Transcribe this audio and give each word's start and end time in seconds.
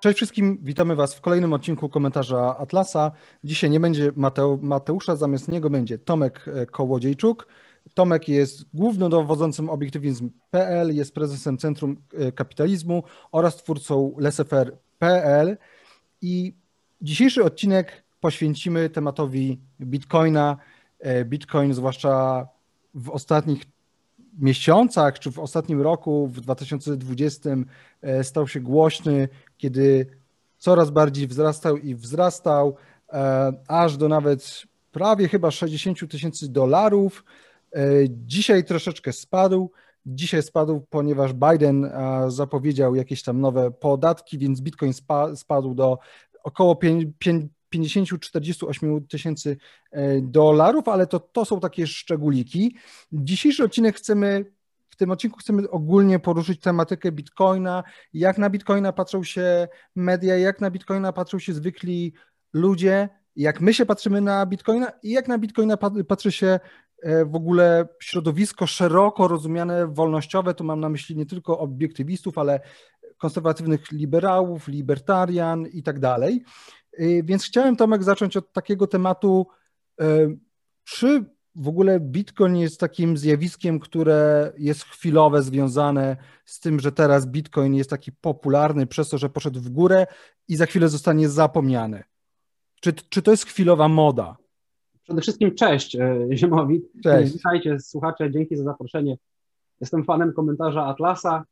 Cześć 0.00 0.16
wszystkim, 0.16 0.58
witamy 0.62 0.96
Was 0.96 1.14
w 1.14 1.20
kolejnym 1.20 1.52
odcinku 1.52 1.88
komentarza 1.88 2.58
Atlasa. 2.58 3.12
Dzisiaj 3.44 3.70
nie 3.70 3.80
będzie 3.80 4.12
Mateu, 4.16 4.58
Mateusza, 4.62 5.16
zamiast 5.16 5.48
niego 5.48 5.70
będzie 5.70 5.98
Tomek 5.98 6.44
e, 6.48 6.66
Kołodziejczuk. 6.66 7.46
Tomek 7.94 8.28
jest 8.28 8.64
głównodowodzącym 8.74 9.70
obiektywizm.pl, 9.70 10.94
jest 10.96 11.14
prezesem 11.14 11.58
Centrum 11.58 11.96
e, 12.14 12.32
Kapitalizmu 12.32 13.02
oraz 13.32 13.56
twórcą 13.56 14.14
lesefer.pl 14.18 15.56
i 16.22 16.54
dzisiejszy 17.02 17.44
odcinek 17.44 18.04
poświęcimy 18.20 18.90
tematowi 18.90 19.60
Bitcoina. 19.80 20.56
E, 20.98 21.24
Bitcoin, 21.24 21.74
zwłaszcza 21.74 22.46
w 22.94 23.10
ostatnich 23.10 23.62
miesiącach 24.38 25.18
czy 25.18 25.30
w 25.30 25.38
ostatnim 25.38 25.80
roku, 25.80 26.26
w 26.26 26.40
2020, 26.40 27.50
stał 28.22 28.48
się 28.48 28.60
głośny, 28.60 29.28
kiedy 29.60 30.06
coraz 30.58 30.90
bardziej 30.90 31.26
wzrastał 31.26 31.76
i 31.76 31.94
wzrastał, 31.94 32.76
e, 33.12 33.52
aż 33.68 33.96
do 33.96 34.08
nawet 34.08 34.62
prawie 34.92 35.28
chyba 35.28 35.50
60 35.50 36.10
tysięcy 36.10 36.48
dolarów. 36.48 37.24
E, 37.74 37.80
dzisiaj 38.08 38.64
troszeczkę 38.64 39.12
spadł. 39.12 39.70
Dzisiaj 40.06 40.42
spadł, 40.42 40.86
ponieważ 40.90 41.32
Biden 41.32 41.84
e, 41.84 42.24
zapowiedział 42.28 42.94
jakieś 42.94 43.22
tam 43.22 43.40
nowe 43.40 43.70
podatki, 43.70 44.38
więc 44.38 44.60
Bitcoin 44.60 44.92
spadł 45.34 45.74
do 45.74 45.98
około 46.42 46.74
50-48 46.74 49.06
tysięcy 49.08 49.56
dolarów, 50.22 50.88
ale 50.88 51.06
to, 51.06 51.20
to 51.20 51.44
są 51.44 51.60
takie 51.60 51.86
szczególiki. 51.86 52.76
Dzisiejszy 53.12 53.64
odcinek 53.64 53.96
chcemy 53.96 54.44
tym 55.00 55.10
odcinku 55.10 55.38
chcemy 55.38 55.70
ogólnie 55.70 56.18
poruszyć 56.18 56.60
tematykę 56.60 57.12
Bitcoina, 57.12 57.82
jak 58.12 58.38
na 58.38 58.50
Bitcoina 58.50 58.92
patrzą 58.92 59.24
się 59.24 59.68
media, 59.96 60.36
jak 60.36 60.60
na 60.60 60.70
Bitcoina 60.70 61.12
patrzą 61.12 61.38
się 61.38 61.52
zwykli 61.52 62.14
ludzie, 62.52 63.08
jak 63.36 63.60
my 63.60 63.74
się 63.74 63.86
patrzymy 63.86 64.20
na 64.20 64.46
Bitcoina 64.46 64.92
i 65.02 65.10
jak 65.10 65.28
na 65.28 65.38
Bitcoina 65.38 65.76
patrzy 66.08 66.32
się 66.32 66.60
e, 67.02 67.24
w 67.24 67.34
ogóle 67.34 67.88
środowisko 68.02 68.66
szeroko 68.66 69.28
rozumiane 69.28 69.86
wolnościowe, 69.86 70.54
tu 70.54 70.64
mam 70.64 70.80
na 70.80 70.88
myśli 70.88 71.16
nie 71.16 71.26
tylko 71.26 71.58
obiektywistów, 71.58 72.38
ale 72.38 72.60
konserwatywnych 73.18 73.92
liberałów, 73.92 74.68
libertarian 74.68 75.66
i 75.66 75.82
tak 75.82 75.98
dalej. 75.98 76.42
E, 76.98 77.22
więc 77.22 77.44
chciałem 77.44 77.76
Tomek 77.76 78.02
zacząć 78.02 78.36
od 78.36 78.52
takiego 78.52 78.86
tematu, 78.86 79.46
e, 80.00 80.06
czy 80.84 81.24
w 81.54 81.68
ogóle 81.68 82.00
Bitcoin 82.00 82.56
jest 82.56 82.80
takim 82.80 83.16
zjawiskiem, 83.16 83.80
które 83.80 84.52
jest 84.58 84.84
chwilowe, 84.84 85.42
związane 85.42 86.16
z 86.44 86.60
tym, 86.60 86.80
że 86.80 86.92
teraz 86.92 87.26
Bitcoin 87.26 87.74
jest 87.74 87.90
taki 87.90 88.12
popularny 88.12 88.86
przez 88.86 89.08
to, 89.08 89.18
że 89.18 89.30
poszedł 89.30 89.60
w 89.60 89.68
górę 89.68 90.06
i 90.48 90.56
za 90.56 90.66
chwilę 90.66 90.88
zostanie 90.88 91.28
zapomniany. 91.28 92.02
Czy, 92.80 92.92
czy 92.92 93.22
to 93.22 93.30
jest 93.30 93.46
chwilowa 93.46 93.88
moda? 93.88 94.36
Przede 95.02 95.20
wszystkim 95.20 95.54
cześć 95.54 95.96
e, 95.96 96.26
Ziemowit. 96.32 96.84
Cześć. 97.02 97.32
Witajcie 97.32 97.80
słuchacze, 97.80 98.30
dzięki 98.30 98.56
za 98.56 98.64
zaproszenie. 98.64 99.16
Jestem 99.80 100.04
fanem 100.04 100.32
komentarza 100.32 100.86
Atlasa, 100.86 101.44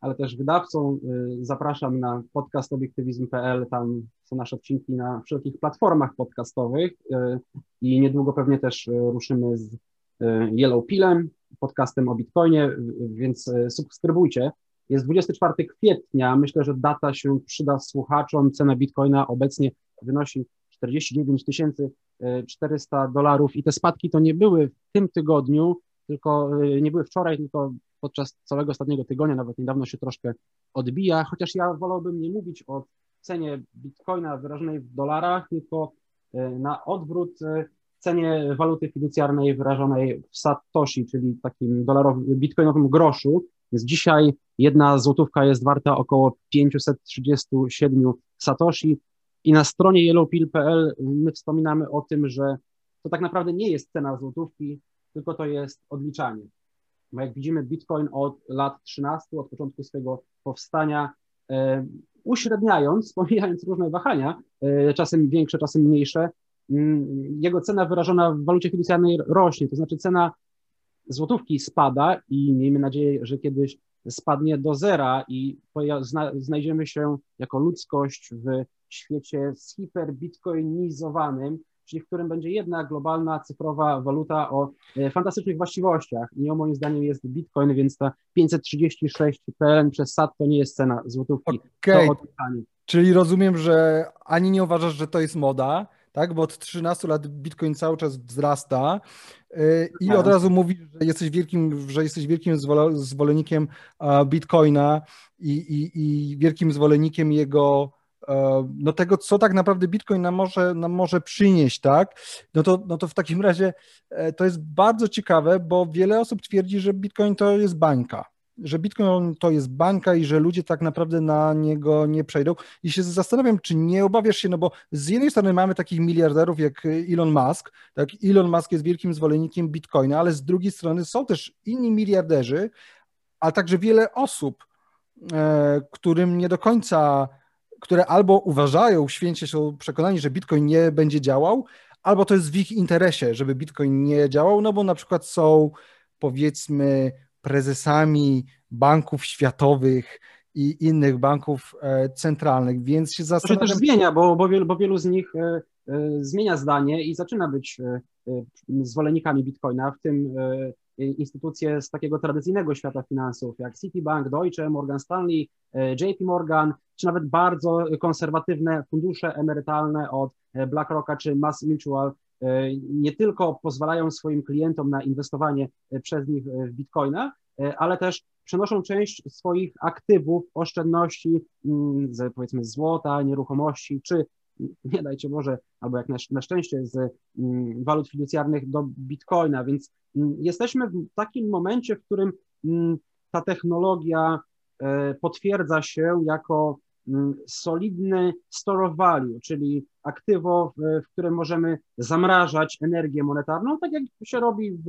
ale 0.00 0.14
też 0.14 0.36
wydawcą. 0.36 0.92
E, 0.92 0.98
zapraszam 1.40 2.00
na 2.00 2.22
podcast 2.32 2.72
obiektywizm.pl, 2.72 3.66
tam 3.70 4.02
są 4.24 4.36
nasze 4.36 4.56
odcinki 4.56 4.92
na 4.92 5.22
wszelkich 5.26 5.58
platformach 5.60 6.14
podcastowych 6.14 6.92
e, 7.12 7.38
i 7.82 8.00
niedługo 8.00 8.32
pewnie 8.32 8.58
też 8.58 8.88
e, 8.88 8.92
ruszymy 8.92 9.58
z 9.58 9.76
e, 10.20 10.50
Yellow 10.52 10.86
Pillem, 10.86 11.30
podcastem 11.60 12.08
o 12.08 12.14
Bitcoinie, 12.14 12.70
więc 13.10 13.50
subskrybujcie. 13.68 14.50
Jest 14.88 15.04
24 15.04 15.66
kwietnia, 15.66 16.36
myślę, 16.36 16.64
że 16.64 16.74
data 16.74 17.14
się 17.14 17.38
przyda 17.46 17.78
słuchaczom. 17.78 18.52
Cena 18.52 18.76
Bitcoina 18.76 19.26
obecnie 19.26 19.70
wynosi 20.02 20.46
49 20.70 21.44
400 22.48 23.08
dolarów 23.08 23.56
i 23.56 23.62
te 23.62 23.72
spadki 23.72 24.10
to 24.10 24.20
nie 24.20 24.34
były 24.34 24.68
w 24.68 24.92
tym 24.92 25.08
tygodniu, 25.08 25.76
tylko 26.06 26.50
nie 26.82 26.90
były 26.90 27.04
wczoraj, 27.04 27.36
tylko 27.36 27.72
podczas 28.00 28.36
całego 28.44 28.70
ostatniego 28.70 29.04
tygodnia, 29.04 29.36
nawet 29.36 29.58
niedawno 29.58 29.86
się 29.86 29.98
troszkę 29.98 30.32
odbija, 30.74 31.24
chociaż 31.24 31.54
ja 31.54 31.74
wolałbym 31.74 32.20
nie 32.20 32.30
mówić 32.30 32.64
o 32.66 32.84
cenie 33.20 33.62
bitcoina 33.76 34.36
wyrażonej 34.36 34.80
w 34.80 34.94
dolarach, 34.94 35.48
tylko 35.48 35.92
e, 36.34 36.50
na 36.50 36.84
odwrót 36.84 37.42
e, 37.42 37.64
cenie 37.98 38.54
waluty 38.58 38.88
fiducjarnej 38.88 39.56
wyrażonej 39.56 40.22
w 40.30 40.38
satoshi, 40.38 41.06
czyli 41.06 41.38
takim 41.42 41.84
dolarowym, 41.84 42.24
bitcoinowym 42.24 42.88
groszu. 42.88 43.44
Więc 43.72 43.84
dzisiaj 43.84 44.32
jedna 44.58 44.98
złotówka 44.98 45.44
jest 45.44 45.64
warta 45.64 45.96
około 45.96 46.36
537 46.48 48.12
satoshi 48.38 48.98
i 49.44 49.52
na 49.52 49.64
stronie 49.64 50.06
yellowpill.pl 50.06 50.94
my 50.98 51.32
wspominamy 51.32 51.90
o 51.90 52.00
tym, 52.00 52.28
że 52.28 52.56
to 53.02 53.08
tak 53.08 53.20
naprawdę 53.20 53.52
nie 53.52 53.70
jest 53.70 53.92
cena 53.92 54.16
złotówki, 54.16 54.80
tylko 55.12 55.34
to 55.34 55.46
jest 55.46 55.80
odliczanie. 55.90 56.42
Bo 57.12 57.20
jak 57.20 57.34
widzimy, 57.34 57.62
Bitcoin 57.62 58.08
od 58.12 58.38
lat 58.48 58.82
13, 58.82 59.38
od 59.38 59.48
początku 59.48 59.84
swojego 59.84 60.22
powstania, 60.42 61.10
e, 61.50 61.86
uśredniając, 62.24 63.12
pomijając 63.18 63.64
różne 63.64 63.90
wahania, 63.90 64.42
e, 64.60 64.94
czasem 64.94 65.28
większe, 65.28 65.58
czasem 65.58 65.82
mniejsze, 65.82 66.30
mm, 66.70 67.06
jego 67.40 67.60
cena 67.60 67.86
wyrażona 67.86 68.32
w 68.32 68.44
walucie 68.44 68.70
fiducjarnej 68.70 69.18
rośnie, 69.26 69.68
to 69.68 69.76
znaczy 69.76 69.96
cena 69.96 70.32
złotówki 71.08 71.58
spada 71.58 72.20
i 72.28 72.52
miejmy 72.52 72.78
nadzieję, 72.78 73.20
że 73.22 73.38
kiedyś 73.38 73.78
spadnie 74.08 74.58
do 74.58 74.74
zera 74.74 75.24
i 75.28 75.58
znajdziemy 76.36 76.86
się 76.86 77.18
jako 77.38 77.58
ludzkość 77.58 78.34
w 78.34 78.64
świecie 78.88 79.52
zhiperbitcoinizowanym, 79.54 81.58
czyli 81.88 82.02
w 82.02 82.06
którym 82.06 82.28
będzie 82.28 82.50
jedna 82.50 82.84
globalna 82.84 83.40
cyfrowa 83.40 84.00
waluta 84.00 84.50
o 84.50 84.70
e, 84.96 85.10
fantastycznych 85.10 85.56
właściwościach. 85.56 86.28
I 86.36 86.50
o 86.50 86.54
moim 86.54 86.74
zdaniem 86.74 87.02
jest 87.02 87.26
Bitcoin, 87.26 87.74
więc 87.74 87.96
ta 87.96 88.12
536 88.32 89.42
PLN 89.58 89.90
przez 89.90 90.14
SAT 90.14 90.30
to 90.38 90.46
nie 90.46 90.58
jest 90.58 90.76
cena 90.76 91.02
złotówki. 91.06 91.60
Okay. 91.82 92.08
Czyli 92.86 93.12
rozumiem, 93.12 93.56
że 93.56 94.04
ani 94.24 94.50
nie 94.50 94.64
uważasz, 94.64 94.94
że 94.94 95.06
to 95.06 95.20
jest 95.20 95.36
moda, 95.36 95.86
tak? 96.12 96.34
Bo 96.34 96.42
od 96.42 96.58
13 96.58 97.08
lat 97.08 97.26
Bitcoin 97.26 97.74
cały 97.74 97.96
czas 97.96 98.16
wzrasta 98.16 99.00
e, 99.50 99.60
i 100.00 100.10
od 100.10 100.26
razu 100.26 100.50
mówisz, 100.50 100.78
że 101.00 101.06
jesteś 101.06 101.30
wielkim, 101.30 101.90
że 101.90 102.02
jesteś 102.02 102.26
wielkim 102.26 102.54
zwolennikiem 102.92 103.68
Bitcoina 104.26 105.02
i, 105.38 105.52
i, 105.52 105.90
i 105.94 106.36
wielkim 106.38 106.72
zwolennikiem 106.72 107.32
jego 107.32 107.97
no 108.74 108.92
tego, 108.92 109.16
co 109.16 109.38
tak 109.38 109.54
naprawdę 109.54 109.88
Bitcoin 109.88 110.22
nam 110.22 110.34
może, 110.34 110.74
nam 110.74 110.92
może 110.92 111.20
przynieść, 111.20 111.80
tak? 111.80 112.20
No 112.54 112.62
to, 112.62 112.82
no 112.86 112.98
to 112.98 113.08
w 113.08 113.14
takim 113.14 113.40
razie 113.40 113.74
e, 114.10 114.32
to 114.32 114.44
jest 114.44 114.62
bardzo 114.62 115.08
ciekawe, 115.08 115.60
bo 115.60 115.86
wiele 115.86 116.20
osób 116.20 116.42
twierdzi, 116.42 116.80
że 116.80 116.94
Bitcoin 116.94 117.36
to 117.36 117.58
jest 117.58 117.78
bańka, 117.78 118.24
że 118.58 118.78
Bitcoin 118.78 119.34
to 119.34 119.50
jest 119.50 119.70
bańka 119.70 120.14
i 120.14 120.24
że 120.24 120.38
ludzie 120.38 120.64
tak 120.64 120.80
naprawdę 120.80 121.20
na 121.20 121.54
niego 121.54 122.06
nie 122.06 122.24
przejdą. 122.24 122.54
I 122.82 122.92
się 122.92 123.02
zastanawiam, 123.02 123.58
czy 123.58 123.74
nie 123.74 124.04
obawiasz 124.04 124.36
się, 124.36 124.48
no 124.48 124.58
bo 124.58 124.70
z 124.92 125.08
jednej 125.08 125.30
strony 125.30 125.52
mamy 125.52 125.74
takich 125.74 126.00
miliarderów 126.00 126.60
jak 126.60 126.82
Elon 127.12 127.32
Musk, 127.32 127.72
tak? 127.94 128.08
Elon 128.24 128.50
Musk 128.50 128.72
jest 128.72 128.84
wielkim 128.84 129.14
zwolennikiem 129.14 129.68
Bitcoina, 129.68 130.20
ale 130.20 130.32
z 130.32 130.42
drugiej 130.42 130.72
strony 130.72 131.04
są 131.04 131.26
też 131.26 131.52
inni 131.66 131.90
miliarderzy, 131.90 132.70
a 133.40 133.52
także 133.52 133.78
wiele 133.78 134.14
osób, 134.14 134.66
e, 135.32 135.80
którym 135.90 136.38
nie 136.38 136.48
do 136.48 136.58
końca 136.58 137.28
które 137.80 138.06
albo 138.06 138.38
uważają, 138.38 139.08
święcie 139.08 139.46
są 139.46 139.76
przekonani, 139.76 140.18
że 140.18 140.30
Bitcoin 140.30 140.66
nie 140.66 140.92
będzie 140.92 141.20
działał, 141.20 141.64
albo 142.02 142.24
to 142.24 142.34
jest 142.34 142.50
w 142.50 142.56
ich 142.56 142.72
interesie, 142.72 143.34
żeby 143.34 143.54
Bitcoin 143.54 144.02
nie 144.02 144.28
działał, 144.28 144.60
no 144.60 144.72
bo 144.72 144.84
na 144.84 144.94
przykład 144.94 145.26
są 145.26 145.70
powiedzmy 146.18 147.12
prezesami 147.40 148.46
banków 148.70 149.24
światowych 149.24 150.20
i 150.54 150.86
innych 150.86 151.18
banków 151.18 151.74
e, 151.82 152.08
centralnych, 152.08 152.84
więc 152.84 153.14
się 153.14 153.24
zastanawiam... 153.24 153.60
To 153.60 153.66
się 153.66 153.72
też 153.72 153.88
zmienia, 153.88 154.12
bo, 154.12 154.36
bo, 154.36 154.48
wielu, 154.48 154.66
bo 154.66 154.76
wielu 154.76 154.98
z 154.98 155.04
nich 155.04 155.34
e, 155.34 155.60
e, 155.88 156.08
zmienia 156.20 156.56
zdanie 156.56 157.04
i 157.04 157.14
zaczyna 157.14 157.48
być 157.48 157.80
zwolennikami 158.80 159.44
Bitcoina, 159.44 159.90
w 159.90 160.02
tym 160.02 160.34
instytucje 160.98 161.82
z 161.82 161.90
takiego 161.90 162.18
tradycyjnego 162.18 162.74
świata 162.74 163.02
finansów, 163.02 163.58
jak 163.58 163.78
Citibank, 163.78 164.28
Deutsche, 164.28 164.70
Morgan 164.70 165.00
Stanley, 165.00 165.48
JP 165.74 166.24
Morgan, 166.24 166.74
czy 166.96 167.06
nawet 167.06 167.26
bardzo 167.26 167.84
konserwatywne 168.00 168.84
fundusze 168.90 169.34
emerytalne 169.34 170.10
od 170.10 170.32
BlackRocka 170.70 171.16
czy 171.16 171.36
Mass 171.36 171.62
Mutual 171.62 172.12
nie 172.90 173.12
tylko 173.12 173.58
pozwalają 173.62 174.10
swoim 174.10 174.42
klientom 174.42 174.90
na 174.90 175.02
inwestowanie 175.02 175.68
przez 176.02 176.28
nich 176.28 176.44
w 176.44 176.72
bitcoina, 176.72 177.32
ale 177.78 177.98
też 177.98 178.24
przenoszą 178.44 178.82
część 178.82 179.22
swoich 179.28 179.72
aktywów, 179.80 180.44
oszczędności 180.54 181.40
mm, 181.64 182.14
z 182.14 182.34
powiedzmy 182.34 182.64
złota, 182.64 183.22
nieruchomości, 183.22 184.00
czy 184.02 184.26
nie 184.84 185.02
dajcie 185.02 185.28
może, 185.28 185.58
albo 185.80 185.98
jak 185.98 186.08
na, 186.08 186.16
na 186.30 186.42
szczęście 186.42 186.86
z 186.86 186.96
mm, 187.38 187.84
walut 187.84 188.08
fiducjarnych 188.08 188.70
do 188.70 188.82
bitcoina, 188.82 189.64
więc 189.64 189.92
mm, 190.16 190.36
jesteśmy 190.38 190.88
w 190.88 191.06
takim 191.14 191.48
momencie, 191.48 191.96
w 191.96 192.04
którym 192.04 192.32
ta 193.30 193.40
technologia 193.40 194.38
e, 194.78 195.14
potwierdza 195.14 195.82
się 195.82 196.22
jako 196.26 196.78
mm, 197.08 197.34
solidny 197.46 198.32
store 198.48 198.86
of 198.86 198.96
value, 198.96 199.40
czyli 199.42 199.86
aktywo, 200.02 200.72
w, 200.76 201.12
którym 201.12 201.34
możemy 201.34 201.78
zamrażać 201.98 202.78
energię 202.80 203.22
monetarną, 203.22 203.78
tak 203.78 203.92
jak 203.92 204.02
się 204.24 204.40
robi 204.40 204.72
w, 204.72 204.84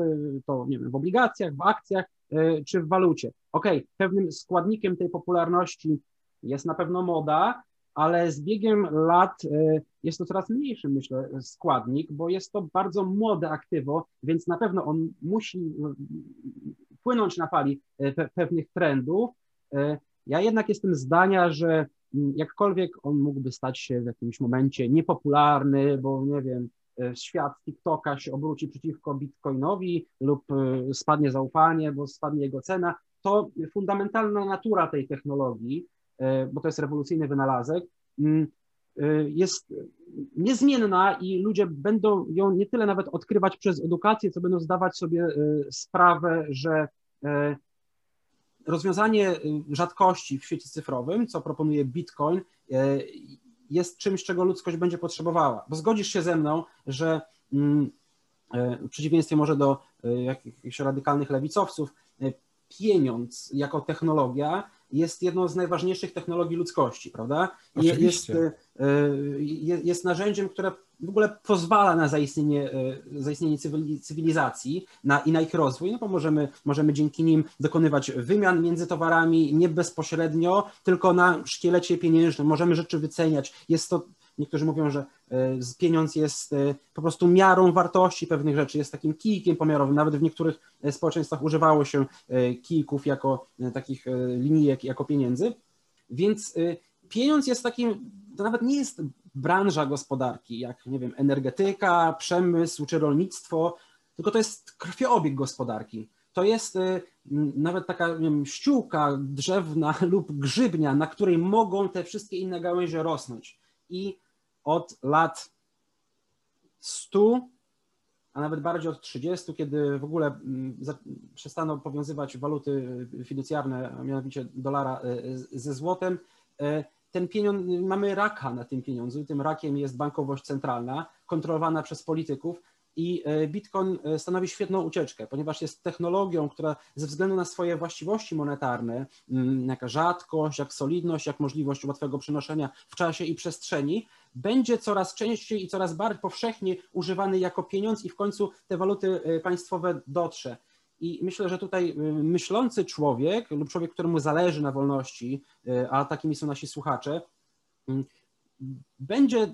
to, 0.45 0.65
nie 0.69 0.79
wiem, 0.79 0.91
w 0.91 0.95
obligacjach, 0.95 1.55
w 1.55 1.61
akcjach 1.61 2.05
y, 2.33 2.63
czy 2.67 2.81
w 2.81 2.87
walucie. 2.87 3.31
Ok, 3.51 3.65
pewnym 3.97 4.31
składnikiem 4.31 4.97
tej 4.97 5.09
popularności 5.09 6.01
jest 6.43 6.65
na 6.65 6.75
pewno 6.75 7.03
moda, 7.03 7.63
ale 7.99 8.31
z 8.31 8.41
biegiem 8.41 8.87
lat 8.91 9.43
y, 9.43 9.81
jest 10.03 10.17
to 10.17 10.25
coraz 10.25 10.49
mniejszy, 10.49 10.89
myślę, 10.89 11.29
składnik, 11.41 12.11
bo 12.11 12.29
jest 12.29 12.51
to 12.51 12.69
bardzo 12.73 13.03
młode 13.05 13.49
aktywo, 13.49 14.05
więc 14.23 14.47
na 14.47 14.57
pewno 14.57 14.85
on 14.85 15.13
musi 15.21 15.73
płynąć 17.03 17.37
na 17.37 17.47
fali 17.47 17.81
pe 18.15 18.29
pewnych 18.35 18.69
trendów. 18.73 19.29
Ja 20.27 20.41
jednak 20.41 20.69
jestem 20.69 20.95
zdania, 20.95 21.49
że 21.49 21.85
jakkolwiek 22.35 22.91
on 23.03 23.17
mógłby 23.17 23.51
stać 23.51 23.79
się 23.79 24.01
w 24.01 24.05
jakimś 24.05 24.39
momencie 24.39 24.89
niepopularny, 24.89 25.97
bo 25.97 26.25
nie 26.25 26.41
wiem, 26.41 26.69
e, 27.01 27.15
świat 27.15 27.53
TikToka 27.65 28.19
się 28.19 28.31
obróci 28.31 28.67
przeciwko 28.67 29.13
Bitcoinowi 29.13 30.07
lub 30.21 30.51
e, 30.51 30.93
spadnie 30.93 31.31
zaufanie, 31.31 31.91
bo 31.91 32.07
spadnie 32.07 32.45
jego 32.45 32.61
cena, 32.61 32.95
to 33.21 33.49
fundamentalna 33.73 34.45
natura 34.45 34.87
tej 34.87 35.07
technologii, 35.07 35.85
e, 35.85 35.98
bo 36.53 36.61
to 36.61 36.67
jest 36.67 36.79
rewolucyjny 36.79 37.27
wynalazek, 37.27 37.83
mm, 38.19 38.47
jest 39.27 39.73
niezmienna 40.35 41.17
i 41.21 41.41
ludzie 41.41 41.67
będą 41.67 42.25
ją 42.29 42.51
nie 42.51 42.65
tyle 42.65 42.85
nawet 42.85 43.07
odkrywać 43.07 43.57
przez 43.57 43.83
edukację, 43.83 44.31
co 44.31 44.41
będą 44.41 44.59
zdawać 44.59 44.97
sobie 44.97 45.27
sprawę, 45.71 46.45
że 46.49 46.87
rozwiązanie 48.67 49.35
rzadkości 49.71 50.39
w 50.39 50.45
świecie 50.45 50.69
cyfrowym, 50.69 51.27
co 51.27 51.41
proponuje 51.41 51.85
Bitcoin, 51.85 52.41
jest 53.69 53.97
czymś, 53.97 54.23
czego 54.23 54.43
ludzkość 54.43 54.77
będzie 54.77 54.97
potrzebowała. 54.97 55.65
Bo 55.69 55.75
zgodzisz 55.75 56.07
się 56.07 56.21
ze 56.21 56.35
mną, 56.35 56.63
że 56.87 57.21
mm, 57.53 57.91
w 58.79 58.89
przeciwieństwie 58.89 59.35
może 59.35 59.55
do 59.55 59.77
jakichś 60.03 60.79
radykalnych 60.79 61.29
lewicowców, 61.29 61.93
pieniądz 62.79 63.51
jako 63.53 63.81
technologia 63.81 64.69
jest 64.91 65.23
jedną 65.23 65.47
z 65.47 65.55
najważniejszych 65.55 66.13
technologii 66.13 66.57
ludzkości, 66.57 67.11
prawda? 67.11 67.49
Oczywiście. 67.75 68.51
Jest, 69.39 69.85
jest 69.85 70.05
narzędziem, 70.05 70.49
które 70.49 70.71
w 70.99 71.09
ogóle 71.09 71.37
pozwala 71.43 71.95
na 71.95 72.07
zaistnienie, 72.07 72.71
e, 72.71 73.21
zaistnienie 73.21 73.57
cywilizacji 74.01 74.85
na, 75.03 75.19
i 75.19 75.31
na 75.31 75.41
ich 75.41 75.53
rozwój, 75.53 75.91
no 75.91 75.97
bo 75.97 76.07
możemy, 76.07 76.47
możemy 76.65 76.93
dzięki 76.93 77.23
nim 77.23 77.43
dokonywać 77.59 78.11
wymian 78.11 78.61
między 78.61 78.87
towarami 78.87 79.53
nie 79.55 79.69
bezpośrednio, 79.69 80.67
tylko 80.83 81.13
na 81.13 81.41
szkielecie 81.45 81.97
pieniężnym. 81.97 82.47
Możemy 82.47 82.75
rzeczy 82.75 82.99
wyceniać. 82.99 83.53
Jest 83.69 83.89
to, 83.89 84.05
niektórzy 84.39 84.65
mówią, 84.65 84.89
że 84.89 85.05
e, 85.31 85.59
pieniądz 85.77 86.15
jest 86.15 86.53
e, 86.53 86.75
po 86.93 87.01
prostu 87.01 87.27
miarą 87.27 87.71
wartości 87.71 88.27
pewnych 88.27 88.55
rzeczy, 88.55 88.77
jest 88.77 88.91
takim 88.91 89.13
kijkiem 89.13 89.55
pomiarowym. 89.55 89.95
Nawet 89.95 90.15
w 90.15 90.21
niektórych 90.21 90.59
społeczeństwach 90.91 91.43
używało 91.43 91.85
się 91.85 92.05
kijków 92.61 93.05
jako 93.05 93.47
takich 93.73 94.05
linijek, 94.37 94.83
jako 94.83 95.05
pieniędzy. 95.05 95.53
Więc 96.09 96.55
pieniądz 97.09 97.47
jest 97.47 97.63
takim, 97.63 98.11
to 98.37 98.43
nawet 98.43 98.61
nie 98.61 98.75
jest 98.75 99.01
branża 99.35 99.85
gospodarki, 99.85 100.59
jak 100.59 100.85
nie 100.85 100.99
wiem, 100.99 101.13
energetyka, 101.17 102.15
przemysł 102.19 102.85
czy 102.85 102.99
rolnictwo, 102.99 103.77
tylko 104.15 104.31
to 104.31 104.37
jest 104.37 104.71
krwiobieg 104.71 105.35
gospodarki. 105.35 106.09
To 106.33 106.43
jest 106.43 106.77
nawet 107.55 107.87
taka 107.87 108.15
wiem, 108.15 108.45
ściółka 108.45 109.17
drzewna 109.21 109.93
lub 110.11 110.31
grzybnia, 110.31 110.95
na 110.95 111.07
której 111.07 111.37
mogą 111.37 111.89
te 111.89 112.03
wszystkie 112.03 112.37
inne 112.37 112.61
gałęzie 112.61 113.03
rosnąć. 113.03 113.59
I 113.89 114.19
od 114.63 114.97
lat 115.03 115.51
100, 116.79 117.41
a 118.33 118.41
nawet 118.41 118.61
bardziej 118.61 118.91
od 118.91 119.01
30, 119.01 119.53
kiedy 119.53 119.99
w 119.99 120.03
ogóle 120.03 120.27
mm, 120.27 120.77
przestano 121.35 121.77
powiązywać 121.77 122.37
waluty 122.37 123.07
fiducjarne, 123.25 123.95
a 123.99 124.03
mianowicie 124.03 124.45
dolara 124.53 125.01
y, 125.53 125.59
ze 125.59 125.73
złotem, 125.73 126.19
y, 126.61 126.83
ten 127.11 127.27
pieniądz, 127.27 127.81
mamy 127.81 128.15
raka 128.15 128.53
na 128.53 128.63
tym 128.63 128.81
pieniądzu. 128.81 129.25
Tym 129.25 129.41
rakiem 129.41 129.77
jest 129.77 129.97
bankowość 129.97 130.43
centralna, 130.43 131.05
kontrolowana 131.25 131.83
przez 131.83 132.03
polityków. 132.03 132.61
I 132.99 133.23
e, 133.25 133.47
Bitcoin 133.47 133.99
e, 134.03 134.19
stanowi 134.19 134.47
świetną 134.47 134.81
ucieczkę, 134.81 135.27
ponieważ 135.27 135.61
jest 135.61 135.83
technologią, 135.83 136.49
która 136.49 136.75
ze 136.95 137.07
względu 137.07 137.35
na 137.35 137.45
swoje 137.45 137.77
właściwości 137.77 138.35
monetarne, 138.35 139.05
mm, 139.29 139.69
jaka 139.69 139.87
rzadkość, 139.87 140.59
jak 140.59 140.73
solidność, 140.73 141.25
jak 141.27 141.39
możliwość 141.39 141.85
łatwego 141.85 142.17
przenoszenia 142.17 142.69
w 142.87 142.95
czasie 142.95 143.25
i 143.25 143.35
przestrzeni, 143.35 144.07
będzie 144.35 144.77
coraz 144.77 145.15
częściej 145.15 145.63
i 145.63 145.67
coraz 145.67 145.93
bardziej 145.93 146.21
powszechnie 146.21 146.75
używany 146.91 147.39
jako 147.39 147.63
pieniądz 147.63 148.05
i 148.05 148.09
w 148.09 148.15
końcu 148.15 148.51
te 148.67 148.77
waluty 148.77 149.23
e, 149.23 149.39
państwowe 149.39 150.01
dotrze. 150.07 150.57
I 150.99 151.19
myślę, 151.21 151.49
że 151.49 151.57
tutaj 151.57 151.93
myślący 152.23 152.85
człowiek 152.85 153.51
lub 153.51 153.69
człowiek, 153.69 153.93
któremu 153.93 154.19
zależy 154.19 154.61
na 154.61 154.71
wolności, 154.71 155.43
a 155.89 156.05
takimi 156.05 156.35
są 156.35 156.47
nasi 156.47 156.67
słuchacze, 156.67 157.21
y, 157.89 157.93
będzie, 158.99 159.53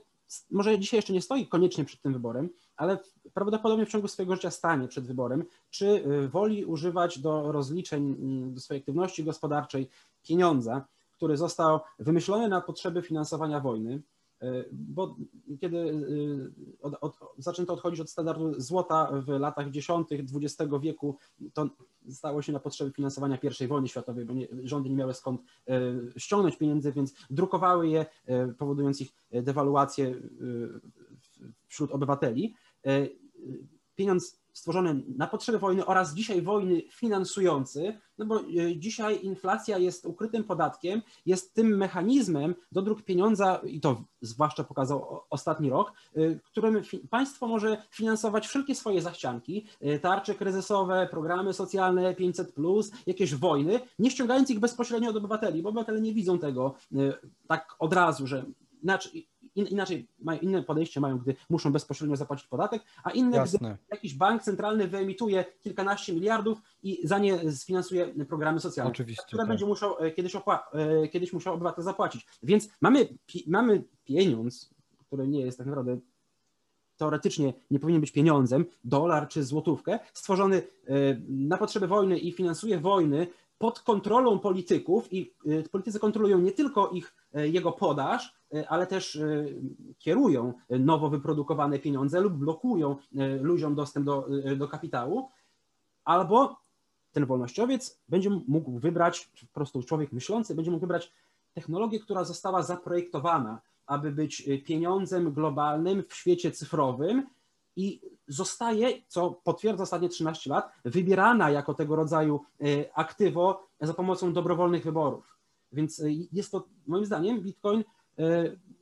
może 0.52 0.80
dzisiaj 0.80 0.98
jeszcze 0.98 1.14
nie 1.14 1.22
stoi 1.22 1.48
koniecznie 1.48 1.86
przed 1.86 2.02
tym 2.02 2.14
wyborem, 2.14 2.50
ale 2.78 2.98
prawdopodobnie 3.34 3.86
w 3.86 3.90
ciągu 3.90 4.08
swojego 4.08 4.36
życia 4.36 4.52
stanie 4.52 4.88
przed 4.88 5.08
wyborem, 5.08 5.44
czy 5.70 6.04
woli 6.32 6.66
używać 6.66 7.20
do 7.20 7.52
rozliczeń, 7.52 8.16
do 8.54 8.60
swojej 8.60 8.82
aktywności 8.82 9.24
gospodarczej 9.24 9.90
pieniądza, 10.24 10.86
który 11.12 11.38
został 11.38 11.80
wymyślony 12.00 12.48
na 12.48 12.62
potrzeby 12.62 13.02
finansowania 13.02 13.60
wojny, 13.60 14.02
E, 14.42 14.66
bo 14.72 15.16
kiedy 15.62 15.78
e, 15.78 15.94
od, 16.82 16.94
od, 17.02 17.18
zaczęto 17.38 17.74
odchodzić 17.74 18.00
od 18.00 18.10
standardu 18.10 18.62
złota 18.62 19.12
w 19.26 19.28
latach 19.28 19.70
dziesiątych 19.70 20.22
XX 20.22 20.72
wieku, 20.82 21.18
to 21.54 21.70
stało 22.10 22.42
się 22.42 22.54
na 22.54 22.60
potrzeby 22.60 22.92
finansowania 22.92 23.38
I 23.62 23.68
wojny 23.68 23.88
światowej, 23.88 24.26
bo 24.26 24.34
nie, 24.34 24.48
rządy 24.64 24.90
nie 24.90 24.96
miały 24.96 25.14
skąd 25.14 25.42
ściągnąć 26.18 26.58
pieniędzy, 26.58 26.92
więc 26.92 27.14
drukowały 27.30 27.88
je, 27.88 28.06
powodując 28.58 29.02
ich 29.02 29.14
dewaluację 29.32 30.16
wśród 31.68 31.92
obywateli. 31.92 32.56
Pieniądz 33.96 34.46
stworzony 34.56 35.04
na 35.18 35.28
potrzeby 35.28 35.60
wojny 35.60 35.86
oraz 35.86 36.14
dzisiaj 36.14 36.42
wojny 36.42 36.82
finansujący, 36.92 38.00
no 38.18 38.26
bo 38.26 38.40
e, 38.40 38.44
dzisiaj 38.78 39.26
inflacja 39.26 39.78
jest 39.78 40.06
ukrytym 40.06 40.44
podatkiem, 40.44 41.02
jest 41.26 41.54
tym 41.54 41.78
mechanizmem 41.78 42.56
do 42.72 42.82
dróg 42.82 43.02
pieniądza, 43.02 43.62
i 43.68 43.80
to 43.80 44.04
zwłaszcza 44.22 44.64
pokazał 44.64 45.22
ostatni 45.30 45.70
rok, 45.70 45.94
e, 46.16 46.36
którym 46.36 46.82
państwo 47.10 47.48
może 47.48 47.84
finansować 47.92 48.48
wszelkie 48.48 48.76
swoje 48.76 49.02
zachcianki, 49.02 49.66
e, 49.82 50.00
tarcze 50.00 50.36
kryzysowe, 50.36 51.08
programy 51.12 51.54
socjalne, 51.54 52.16
500, 52.16 52.56
jakieś 53.08 53.36
wojny, 53.36 53.80
nie 54.00 54.12
ściągając 54.12 54.50
ich 54.50 54.60
bezpośrednio 54.60 55.10
od 55.10 55.16
obywateli, 55.16 55.62
bo 55.62 55.70
obywatele 55.70 56.02
nie 56.02 56.14
widzą 56.14 56.40
tego 56.40 56.76
tak 57.48 57.76
od 57.80 57.94
razu, 57.94 58.28
że 58.28 58.46
inaczej, 58.84 59.28
inaczej 59.56 60.08
mają, 60.20 60.40
inne 60.40 60.64
podejście 60.64 61.00
mają, 61.00 61.18
gdy 61.18 61.36
muszą 61.50 61.72
bezpośrednio 61.72 62.16
zapłacić 62.16 62.48
podatek, 62.48 62.84
a 63.04 63.12
inne, 63.12 63.38
Jasne. 63.38 63.60
gdy 63.60 63.78
jakiś 63.92 64.14
bank 64.14 64.44
centralny 64.44 64.88
wyemituje 64.88 65.46
kilkanaście 65.62 66.14
miliardów 66.14 66.62
i 66.84 67.08
za 67.08 67.20
nie 67.20 67.52
sfinansuje 67.52 68.08
programy 68.26 68.60
socjalne, 68.60 68.92
Oczywiście, 68.92 69.24
które 69.28 69.44
tak. 69.44 69.48
będzie 69.48 69.66
musiał 69.66 69.96
e, 70.00 70.12
kiedyś, 70.12 70.36
opła- 70.36 70.60
e, 70.74 71.08
kiedyś 71.08 71.34
musiał 71.34 71.54
obywatel 71.54 71.84
zapłacić. 71.84 72.28
Więc 72.44 72.70
mamy, 72.82 73.08
mamy 73.48 73.84
pieniądz, 74.06 74.70
który 75.08 75.28
nie 75.28 75.42
jest 75.42 75.58
tak 75.58 75.68
naprawdę 75.68 76.00
teoretycznie 76.98 77.54
nie 77.72 77.80
powinien 77.80 78.02
być 78.02 78.12
pieniądzem, 78.12 78.66
dolar 78.84 79.28
czy 79.28 79.44
złotówkę, 79.44 80.00
stworzony 80.14 80.58
e, 80.58 80.62
na 81.28 81.58
potrzeby 81.58 81.88
wojny 81.88 82.20
i 82.20 82.32
finansuje 82.32 82.80
wojny 82.80 83.28
pod 83.58 83.80
kontrolą 83.80 84.40
polityków 84.40 85.14
i 85.14 85.34
politycy 85.72 86.00
kontrolują 86.00 86.40
nie 86.40 86.52
tylko 86.52 86.90
ich, 86.90 87.14
jego 87.34 87.72
podaż, 87.72 88.36
ale 88.70 88.88
też 88.88 89.16
e, 89.16 89.46
kierują 89.98 90.54
nowo 90.70 91.10
wyprodukowane 91.10 91.80
pieniądze 91.80 92.22
lub 92.22 92.34
blokują 92.34 92.96
e, 93.16 93.38
ludziom 93.38 93.76
dostęp 93.76 94.06
do, 94.06 94.28
do 94.58 94.68
kapitału, 94.68 95.30
albo 96.04 96.58
ten 97.12 97.26
wolnościowiec 97.26 98.00
będzie 98.10 98.30
mógł 98.48 98.80
wybrać, 98.80 99.32
po 99.42 99.54
prostu 99.54 99.84
człowiek 99.84 100.12
myślący 100.12 100.56
będzie 100.56 100.72
mógł 100.72 100.82
wybrać 100.82 101.14
technologię, 101.54 102.00
która 102.00 102.24
została 102.24 102.64
zaprojektowana, 102.64 103.62
aby 103.86 104.12
być 104.12 104.50
pieniądzem 104.66 105.34
globalnym 105.34 106.04
w 106.10 106.16
świecie 106.16 106.52
cyfrowym 106.52 107.28
i 107.76 108.02
zostaje, 108.28 109.02
co 109.08 109.32
potwierdza 109.32 109.84
ostatnie 109.84 110.10
13 110.10 110.50
lat, 110.50 110.72
wybierana 110.86 111.50
jako 111.50 111.74
tego 111.74 111.96
rodzaju 111.96 112.42
aktywo 112.94 113.68
za 113.82 113.94
pomocą 113.94 114.34
dobrowolnych 114.34 114.84
wyborów. 114.84 115.36
Więc 115.72 116.02
jest 116.32 116.52
to 116.52 116.68
moim 116.88 117.06
zdaniem 117.06 117.42
Bitcoin 117.42 117.84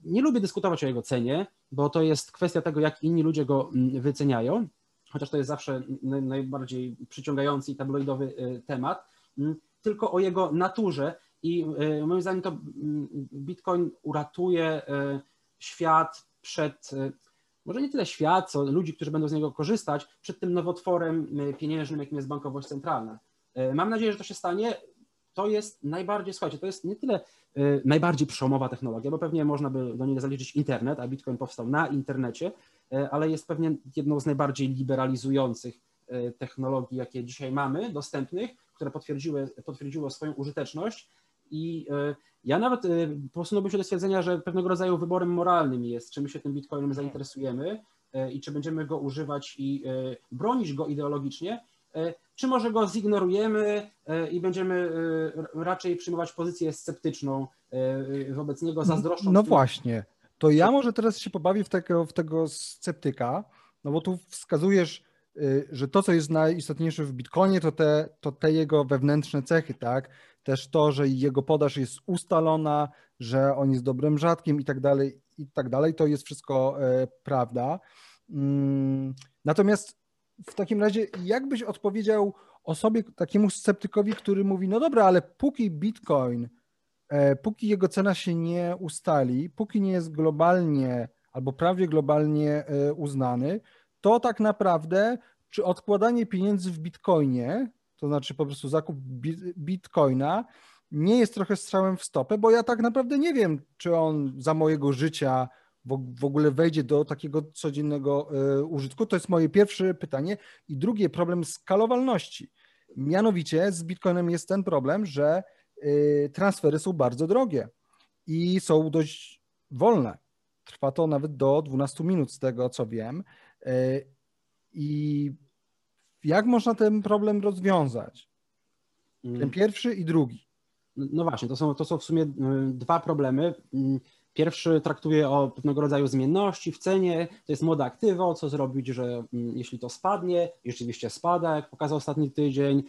nie 0.04 0.22
lubię 0.22 0.40
dyskutować 0.40 0.84
o 0.84 0.88
jego 0.88 1.02
cenie, 1.02 1.48
bo 1.72 1.90
to 1.90 2.02
jest 2.02 2.32
kwestia 2.32 2.62
tego, 2.62 2.80
jak 2.80 3.04
inni 3.04 3.24
ludzie 3.24 3.46
go 3.46 3.70
mm, 3.75 4.02
wyceniają, 4.02 4.68
chociaż 5.10 5.30
to 5.30 5.38
jest 5.38 5.48
zawsze 5.48 5.82
najbardziej 6.02 6.98
przyciągający 7.10 7.72
i 7.72 7.75
tabloidowy 7.75 8.34
e, 8.38 8.60
temat, 8.60 9.08
mm, 9.38 9.56
tylko 9.82 10.12
o 10.12 10.20
jego 10.20 10.52
naturze 10.52 11.16
i 11.44 11.66
moim 12.08 12.22
zdaniem 12.22 12.42
to 12.42 12.50
mm, 12.50 13.08
Bitcoin 13.34 13.92
uratuje 14.02 14.82
świat 15.60 16.28
przed, 16.42 16.92
może 17.66 17.82
nie 17.82 17.90
tyle 17.90 18.06
świat, 18.06 18.52
co 18.52 18.63
ludzi, 18.63 18.94
którzy 18.94 19.12
będą 19.12 19.28
z 19.28 19.34
niego 19.34 19.52
korzystać, 19.52 20.08
przed 20.22 20.40
tym 20.40 20.54
nowotworem 20.54 21.28
pieniężnym, 21.58 22.00
jakim 22.00 22.16
jest 22.16 22.28
bankowość 22.28 22.68
centralna. 22.68 23.20
Mam 23.74 23.90
nadzieję, 23.90 24.12
że 24.12 24.18
to 24.18 24.24
się 24.24 24.34
stanie. 24.34 24.75
To 25.34 25.48
jest 25.48 25.84
najbardziej, 25.84 26.34
słuchajcie, 26.34 26.58
to 26.58 26.66
jest 26.66 26.86
nie 26.86 26.96
tyle 26.96 27.20
najbardziej 27.86 28.28
przełomowa 28.28 28.70
technologia, 28.70 29.12
bo 29.12 29.18
pewnie 29.18 29.46
można 29.46 29.70
by 29.70 29.98
do 29.98 30.06
niej 30.06 30.20
zaliczyć 30.20 30.56
internet, 30.56 31.00
a 31.00 31.08
Bitcoin 31.08 31.38
powstał 31.38 31.68
na 31.68 31.88
internecie, 31.88 32.52
ale 33.12 33.30
jest 33.30 33.48
pewnie 33.48 33.75
jedną 33.96 34.20
z 34.20 34.25
najbardziej 34.25 34.70
liberalizujących 34.70 35.80
technologii, 36.38 36.98
jakie 36.98 37.24
dzisiaj 37.24 37.52
mamy, 37.52 37.90
dostępnych, 37.90 38.52
które 38.75 38.92
potwierdziły, 38.92 39.50
potwierdziło 39.66 40.10
swoją 40.10 40.34
użyteczność. 40.34 41.10
I 41.52 41.88
ja 42.44 42.60
nawet 42.60 42.82
posunąłbym 43.34 43.72
się 43.72 43.78
do 43.78 43.84
stwierdzenia, 43.84 44.22
że 44.22 44.40
pewnego 44.40 44.70
rodzaju 44.70 44.98
wyborem 44.98 45.34
moralnym 45.34 45.86
jest, 45.86 46.12
czy 46.12 46.22
my 46.22 46.30
się 46.30 46.40
tym 46.40 46.54
Bitcoinem 46.54 46.94
zainteresujemy 46.94 47.84
i 48.34 48.42
czy 48.42 48.52
będziemy 48.52 48.86
go 48.86 48.98
używać 48.98 49.56
i 49.58 49.84
bronić 50.32 50.74
go 50.74 50.88
ideologicznie, 50.88 51.63
czy 52.36 52.48
może 52.48 52.72
go 52.72 52.88
zignorujemy 52.88 53.92
i 54.32 54.42
będziemy 54.42 54.92
raczej 55.56 55.96
przyjmować 55.96 56.32
pozycję 56.32 56.74
sceptyczną 56.74 57.48
wobec 58.30 58.62
niego, 58.62 58.86
zazdroszcząc. 58.86 59.34
No 59.34 59.44
właśnie, 59.44 60.06
to 60.38 60.50
ja 60.50 60.72
może 60.72 60.94
teraz 60.94 61.18
się 61.18 61.30
pobawię 61.30 61.64
w 61.64 61.70
tego, 61.70 62.06
w 62.06 62.14
tego 62.14 62.48
sceptyka, 62.48 63.44
no 63.84 63.92
bo 63.92 64.02
tu 64.02 64.20
wskazujesz, 64.28 65.04
że 65.72 65.88
to, 65.88 66.04
co 66.04 66.14
jest 66.14 66.30
najistotniejsze 66.30 67.04
w 67.04 67.14
Bitcoinie, 67.14 67.60
to 67.62 67.72
te, 67.72 68.10
to 68.22 68.32
te 68.32 68.52
jego 68.52 68.86
wewnętrzne 68.86 69.44
cechy, 69.44 69.74
tak? 69.74 70.10
Też 70.44 70.68
to, 70.68 70.92
że 70.92 71.08
jego 71.08 71.44
podaż 71.44 71.78
jest 71.78 72.00
ustalona, 72.06 72.90
że 73.20 73.56
on 73.56 73.72
jest 73.72 73.84
dobrym 73.84 74.18
rzadkim 74.18 74.62
i 74.62 74.66
tak 74.66 74.80
dalej, 74.80 75.22
i 75.38 75.48
tak 75.48 75.70
dalej, 75.70 75.96
to 75.96 76.08
jest 76.08 76.26
wszystko 76.26 76.78
prawda. 77.24 77.80
Mm, 78.30 79.14
natomiast 79.46 80.03
w 80.46 80.56
takim 80.56 80.82
razie, 80.82 81.08
jak 81.24 81.48
byś 81.48 81.63
odpowiedział 81.63 82.34
osobie, 82.63 83.04
takiemu 83.16 83.50
sceptykowi, 83.50 84.13
który 84.13 84.44
mówi, 84.44 84.68
no 84.68 84.80
dobra, 84.80 85.06
ale 85.06 85.22
póki 85.22 85.72
Bitcoin, 85.72 86.50
e, 87.10 87.36
póki 87.36 87.68
jego 87.68 87.88
cena 87.88 88.13
się 88.13 88.36
nie 88.36 88.75
ustali, 88.80 89.50
póki 89.50 89.82
nie 89.82 89.92
jest 89.92 90.12
globalnie 90.12 91.10
albo 91.32 91.54
prawie 91.54 91.88
globalnie 91.88 92.66
e, 92.66 92.94
uznany, 92.94 93.60
to 94.02 94.20
tak 94.20 94.40
naprawdę 94.40 95.18
czy 95.50 95.63
odkładanie 95.63 96.25
pieniędzy 96.25 96.72
w 96.72 96.80
Bitcoinie, 96.80 97.72
to 97.96 98.08
znaczy 98.08 98.34
po 98.34 98.46
prostu 98.46 98.70
zakup 98.70 98.96
Bitcoina, 99.58 100.46
nie 100.92 101.20
jest 101.20 101.34
trochę 101.34 101.56
strzałem 101.56 101.98
w 101.98 102.04
stopę, 102.04 102.38
bo 102.38 102.52
ja 102.52 102.63
tak 102.63 102.80
naprawdę 102.80 103.20
nie 103.20 103.34
wiem, 103.34 103.62
czy 103.78 103.96
on 103.96 104.34
za 104.38 104.54
mojego 104.54 104.94
życia 104.94 105.50
w 106.20 106.25
ogóle 106.25 106.52
wejdzie 106.52 106.84
do 106.84 107.06
takiego 107.06 107.42
codziennego 107.54 108.30
e, 108.32 108.63
użytku? 108.63 109.06
To 109.06 109.16
jest 109.16 109.30
moje 109.30 109.50
pierwsze 109.50 109.94
pytanie. 109.94 110.38
I 110.68 110.78
drugie, 110.78 111.10
problem 111.10 111.44
skalowalności. 111.44 112.52
Mianowicie 112.98 113.72
z 113.72 113.84
Bitcoinem 113.84 114.30
jest 114.30 114.48
ten 114.48 114.63
problem, 114.63 115.06
że 115.06 115.44
e, 115.82 116.30
transfery 116.30 116.80
są 116.80 116.94
bardzo 116.94 117.28
drogie 117.28 117.70
i 118.28 118.60
są 118.60 118.90
dość 118.90 119.42
wolne. 119.72 120.18
Trwa 120.63 120.92
to 120.92 121.08
nawet 121.08 121.36
do 121.36 121.62
12 121.62 122.04
minut, 122.04 122.32
z 122.32 122.40
tego 122.40 122.70
co 122.70 122.88
wiem. 122.88 123.24
E, 123.66 124.02
I 124.74 125.32
jak 126.24 126.46
można 126.46 126.75
ten 126.75 127.02
problem 127.02 127.42
rozwiązać? 127.42 128.30
Ten 129.22 129.36
mm. 129.36 129.50
pierwszy 129.50 129.94
i 129.94 130.06
drugi. 130.06 130.48
No 130.96 131.24
właśnie, 131.24 131.48
to 131.48 131.56
są, 131.56 131.75
to 131.75 131.86
są 131.86 131.98
w 131.98 132.04
sumie 132.04 132.25
dwa 132.74 133.00
problemy. 133.00 133.54
Pierwszy 134.34 134.82
traktuje 134.82 135.30
o 135.30 135.48
pewnego 135.48 135.82
rodzaju 135.82 136.08
zmienności 136.08 136.72
w 136.72 136.78
cenie, 136.78 137.28
to 137.46 137.52
jest 137.52 137.63
moda 137.63 137.86
aktywo, 137.86 138.34
co 138.34 138.50
zrobić, 138.50 138.88
że 138.88 139.04
mm, 139.04 139.58
jeśli 139.58 139.80
to 139.80 139.90
spadnie, 139.90 140.50
i 140.63 140.72
rzeczywiście 140.72 141.10
spada, 141.10 141.56
jak 141.56 141.70
pokazał 141.70 141.98
ostatni 141.98 142.32
tydzień. 142.32 142.84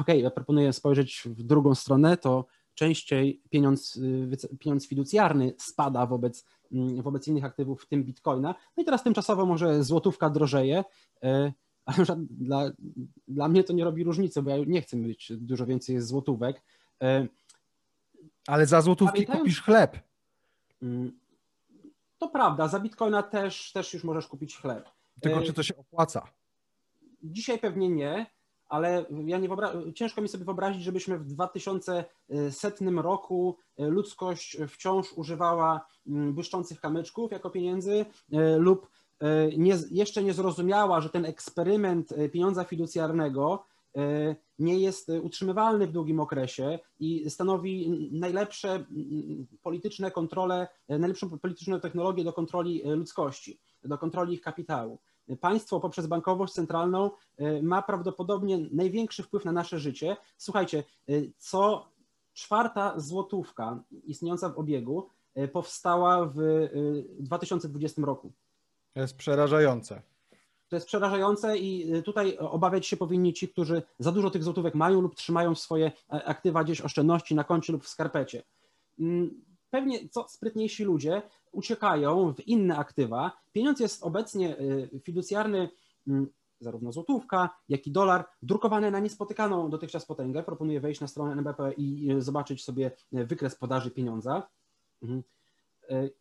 Ok, 0.00 0.08
ja 0.08 0.30
proponuję 0.30 0.72
spojrzeć 0.72 1.22
w 1.26 1.42
drugą 1.42 1.74
stronę, 1.74 2.16
to 2.16 2.44
częściej 2.74 3.42
pieniądz, 3.50 3.96
y, 3.96 4.58
pieniądz 4.58 4.88
fiducjarny 4.88 5.54
spada 5.58 6.06
wobec, 6.06 6.44
mm, 6.72 7.02
wobec 7.02 7.28
innych 7.28 7.44
aktywów, 7.44 7.82
w 7.82 7.86
tym 7.86 8.04
bitcoina. 8.04 8.54
No 8.76 8.82
i 8.82 8.86
teraz 8.86 9.02
tymczasowo 9.02 9.46
może 9.46 9.84
złotówka 9.84 10.30
drożeje, 10.30 10.84
y, 11.24 11.52
ale 11.86 12.06
dla, 12.30 12.70
dla 13.28 13.48
mnie 13.48 13.64
to 13.64 13.72
nie 13.72 13.84
robi 13.84 14.04
różnicy, 14.04 14.42
bo 14.42 14.50
ja 14.50 14.56
nie 14.66 14.82
chcę 14.82 14.96
mieć 14.96 15.32
dużo 15.36 15.66
więcej 15.66 16.00
złotówek. 16.00 16.62
Y, 17.02 17.28
ale 18.46 18.66
za 18.66 18.80
złotówki 18.80 19.26
kupisz 19.26 19.62
chleb. 19.62 20.05
Mm, 20.82 21.18
to 22.18 22.28
prawda, 22.28 22.68
za 22.68 22.80
bitcoina 22.80 23.22
też, 23.22 23.72
też 23.72 23.94
już 23.94 24.04
możesz 24.04 24.26
kupić 24.26 24.56
chleb. 24.56 24.88
Tylko 25.20 25.42
czy 25.42 25.52
to 25.52 25.62
się 25.62 25.76
opłaca? 25.76 26.22
Dzisiaj 27.22 27.58
pewnie 27.58 27.88
nie, 27.88 28.26
ale 28.68 29.04
ja 29.26 29.38
nie 29.38 29.48
wyobra- 29.48 29.92
ciężko 29.92 30.22
mi 30.22 30.28
sobie 30.28 30.44
wyobrazić, 30.44 30.82
żebyśmy 30.82 31.18
w 31.18 31.24
2100 31.24 33.02
roku 33.02 33.56
e, 33.78 33.86
ludzkość 33.86 34.56
wciąż 34.68 35.12
używała 35.12 35.86
mm, 36.06 36.34
błyszczących 36.34 36.80
kamyczków 36.80 37.32
jako 37.32 37.50
pieniędzy 37.50 38.06
e, 38.32 38.56
lub 38.56 38.90
e, 39.20 39.48
nie, 39.48 39.74
jeszcze 39.90 40.22
nie 40.22 40.34
zrozumiała, 40.34 41.00
że 41.00 41.10
ten 41.10 41.24
eksperyment 41.24 42.14
pieniądza 42.32 42.64
fiducjarnego 42.64 43.64
E, 43.75 43.75
nie 44.58 44.78
jest 44.78 45.08
utrzymywalny 45.22 45.86
w 45.86 45.92
długim 45.92 46.20
okresie 46.20 46.78
i 47.00 47.30
stanowi 47.30 48.08
najlepsze 48.12 48.84
polityczne 49.62 50.10
kontrole, 50.10 50.68
e, 50.88 50.98
najlepszą 50.98 51.38
polityczną 51.38 51.80
technologię 51.80 52.24
do 52.24 52.32
kontroli 52.32 52.82
e, 52.82 52.94
ludzkości, 52.94 53.60
do 53.84 53.98
kontroli 53.98 54.34
ich 54.34 54.40
kapitału. 54.40 54.98
Państwo 55.40 55.80
poprzez 55.80 56.06
bankowość 56.06 56.52
centralną 56.52 57.10
ma 57.62 57.82
prawdopodobnie 57.82 58.58
największy 58.72 59.22
wpływ 59.22 59.44
na 59.44 59.52
nasze 59.52 59.78
życie. 59.78 60.16
Słuchajcie, 60.36 60.84
co 61.36 61.88
czwarta 62.32 63.00
złotówka 63.00 63.82
istniejąca 64.04 64.48
w 64.48 64.58
obiegu 64.58 65.08
powstała 65.52 66.32
w 66.34 66.68
2020 67.20 68.02
roku. 68.02 68.32
To 68.94 69.00
jest 69.00 69.16
przerażające. 69.16 70.02
To 70.68 70.76
jest 70.76 70.86
przerażające 70.86 71.58
i 71.58 71.94
y, 71.94 72.02
tutaj 72.02 72.38
obawiać 72.38 72.86
się 72.86 72.96
powinni 72.96 73.32
ci, 73.32 73.48
którzy 73.48 73.82
za 73.98 74.12
dużo 74.12 74.30
tych 74.30 74.44
złotówek 74.44 74.74
mają 74.74 75.00
lub 75.00 75.14
trzymają 75.14 75.54
swoje 75.54 75.86
e, 75.86 76.24
aktywa 76.24 76.64
gdzieś 76.64 76.80
oszczędności 76.80 77.34
na 77.34 77.44
koncie 77.44 77.72
lub 77.72 77.84
w 77.84 77.88
skarpecie. 77.88 78.42
Mm, 78.98 79.44
pewnie 79.70 80.08
co 80.08 80.28
sprytniejsi 80.28 80.84
ludzie 80.84 81.22
uciekają 81.52 82.34
w 82.34 82.48
inne 82.48 82.76
aktywa. 82.76 83.32
Pieniądz 83.52 83.80
jest 83.80 84.02
obecnie 84.02 84.58
y, 84.58 85.00
fiducjarny, 85.02 85.68
mm, 86.08 86.26
zarówno 86.60 86.92
złotówka, 86.92 87.50
jak 87.68 87.86
i 87.86 87.90
dolar, 87.90 88.24
drukowany 88.42 88.90
na 88.90 89.00
niespotykaną 89.00 89.70
dotychczas 89.70 90.06
potęgę. 90.06 90.42
Proponuję 90.42 90.80
wejść 90.80 91.00
na 91.00 91.06
stronę 91.06 91.32
NBP 91.32 91.72
i 91.72 92.12
y, 92.12 92.22
zobaczyć 92.22 92.64
sobie 92.64 92.90
wykres 93.12 93.54
podaży 93.54 93.90
pieniądza. 93.90 94.48
Mhm. 95.02 95.22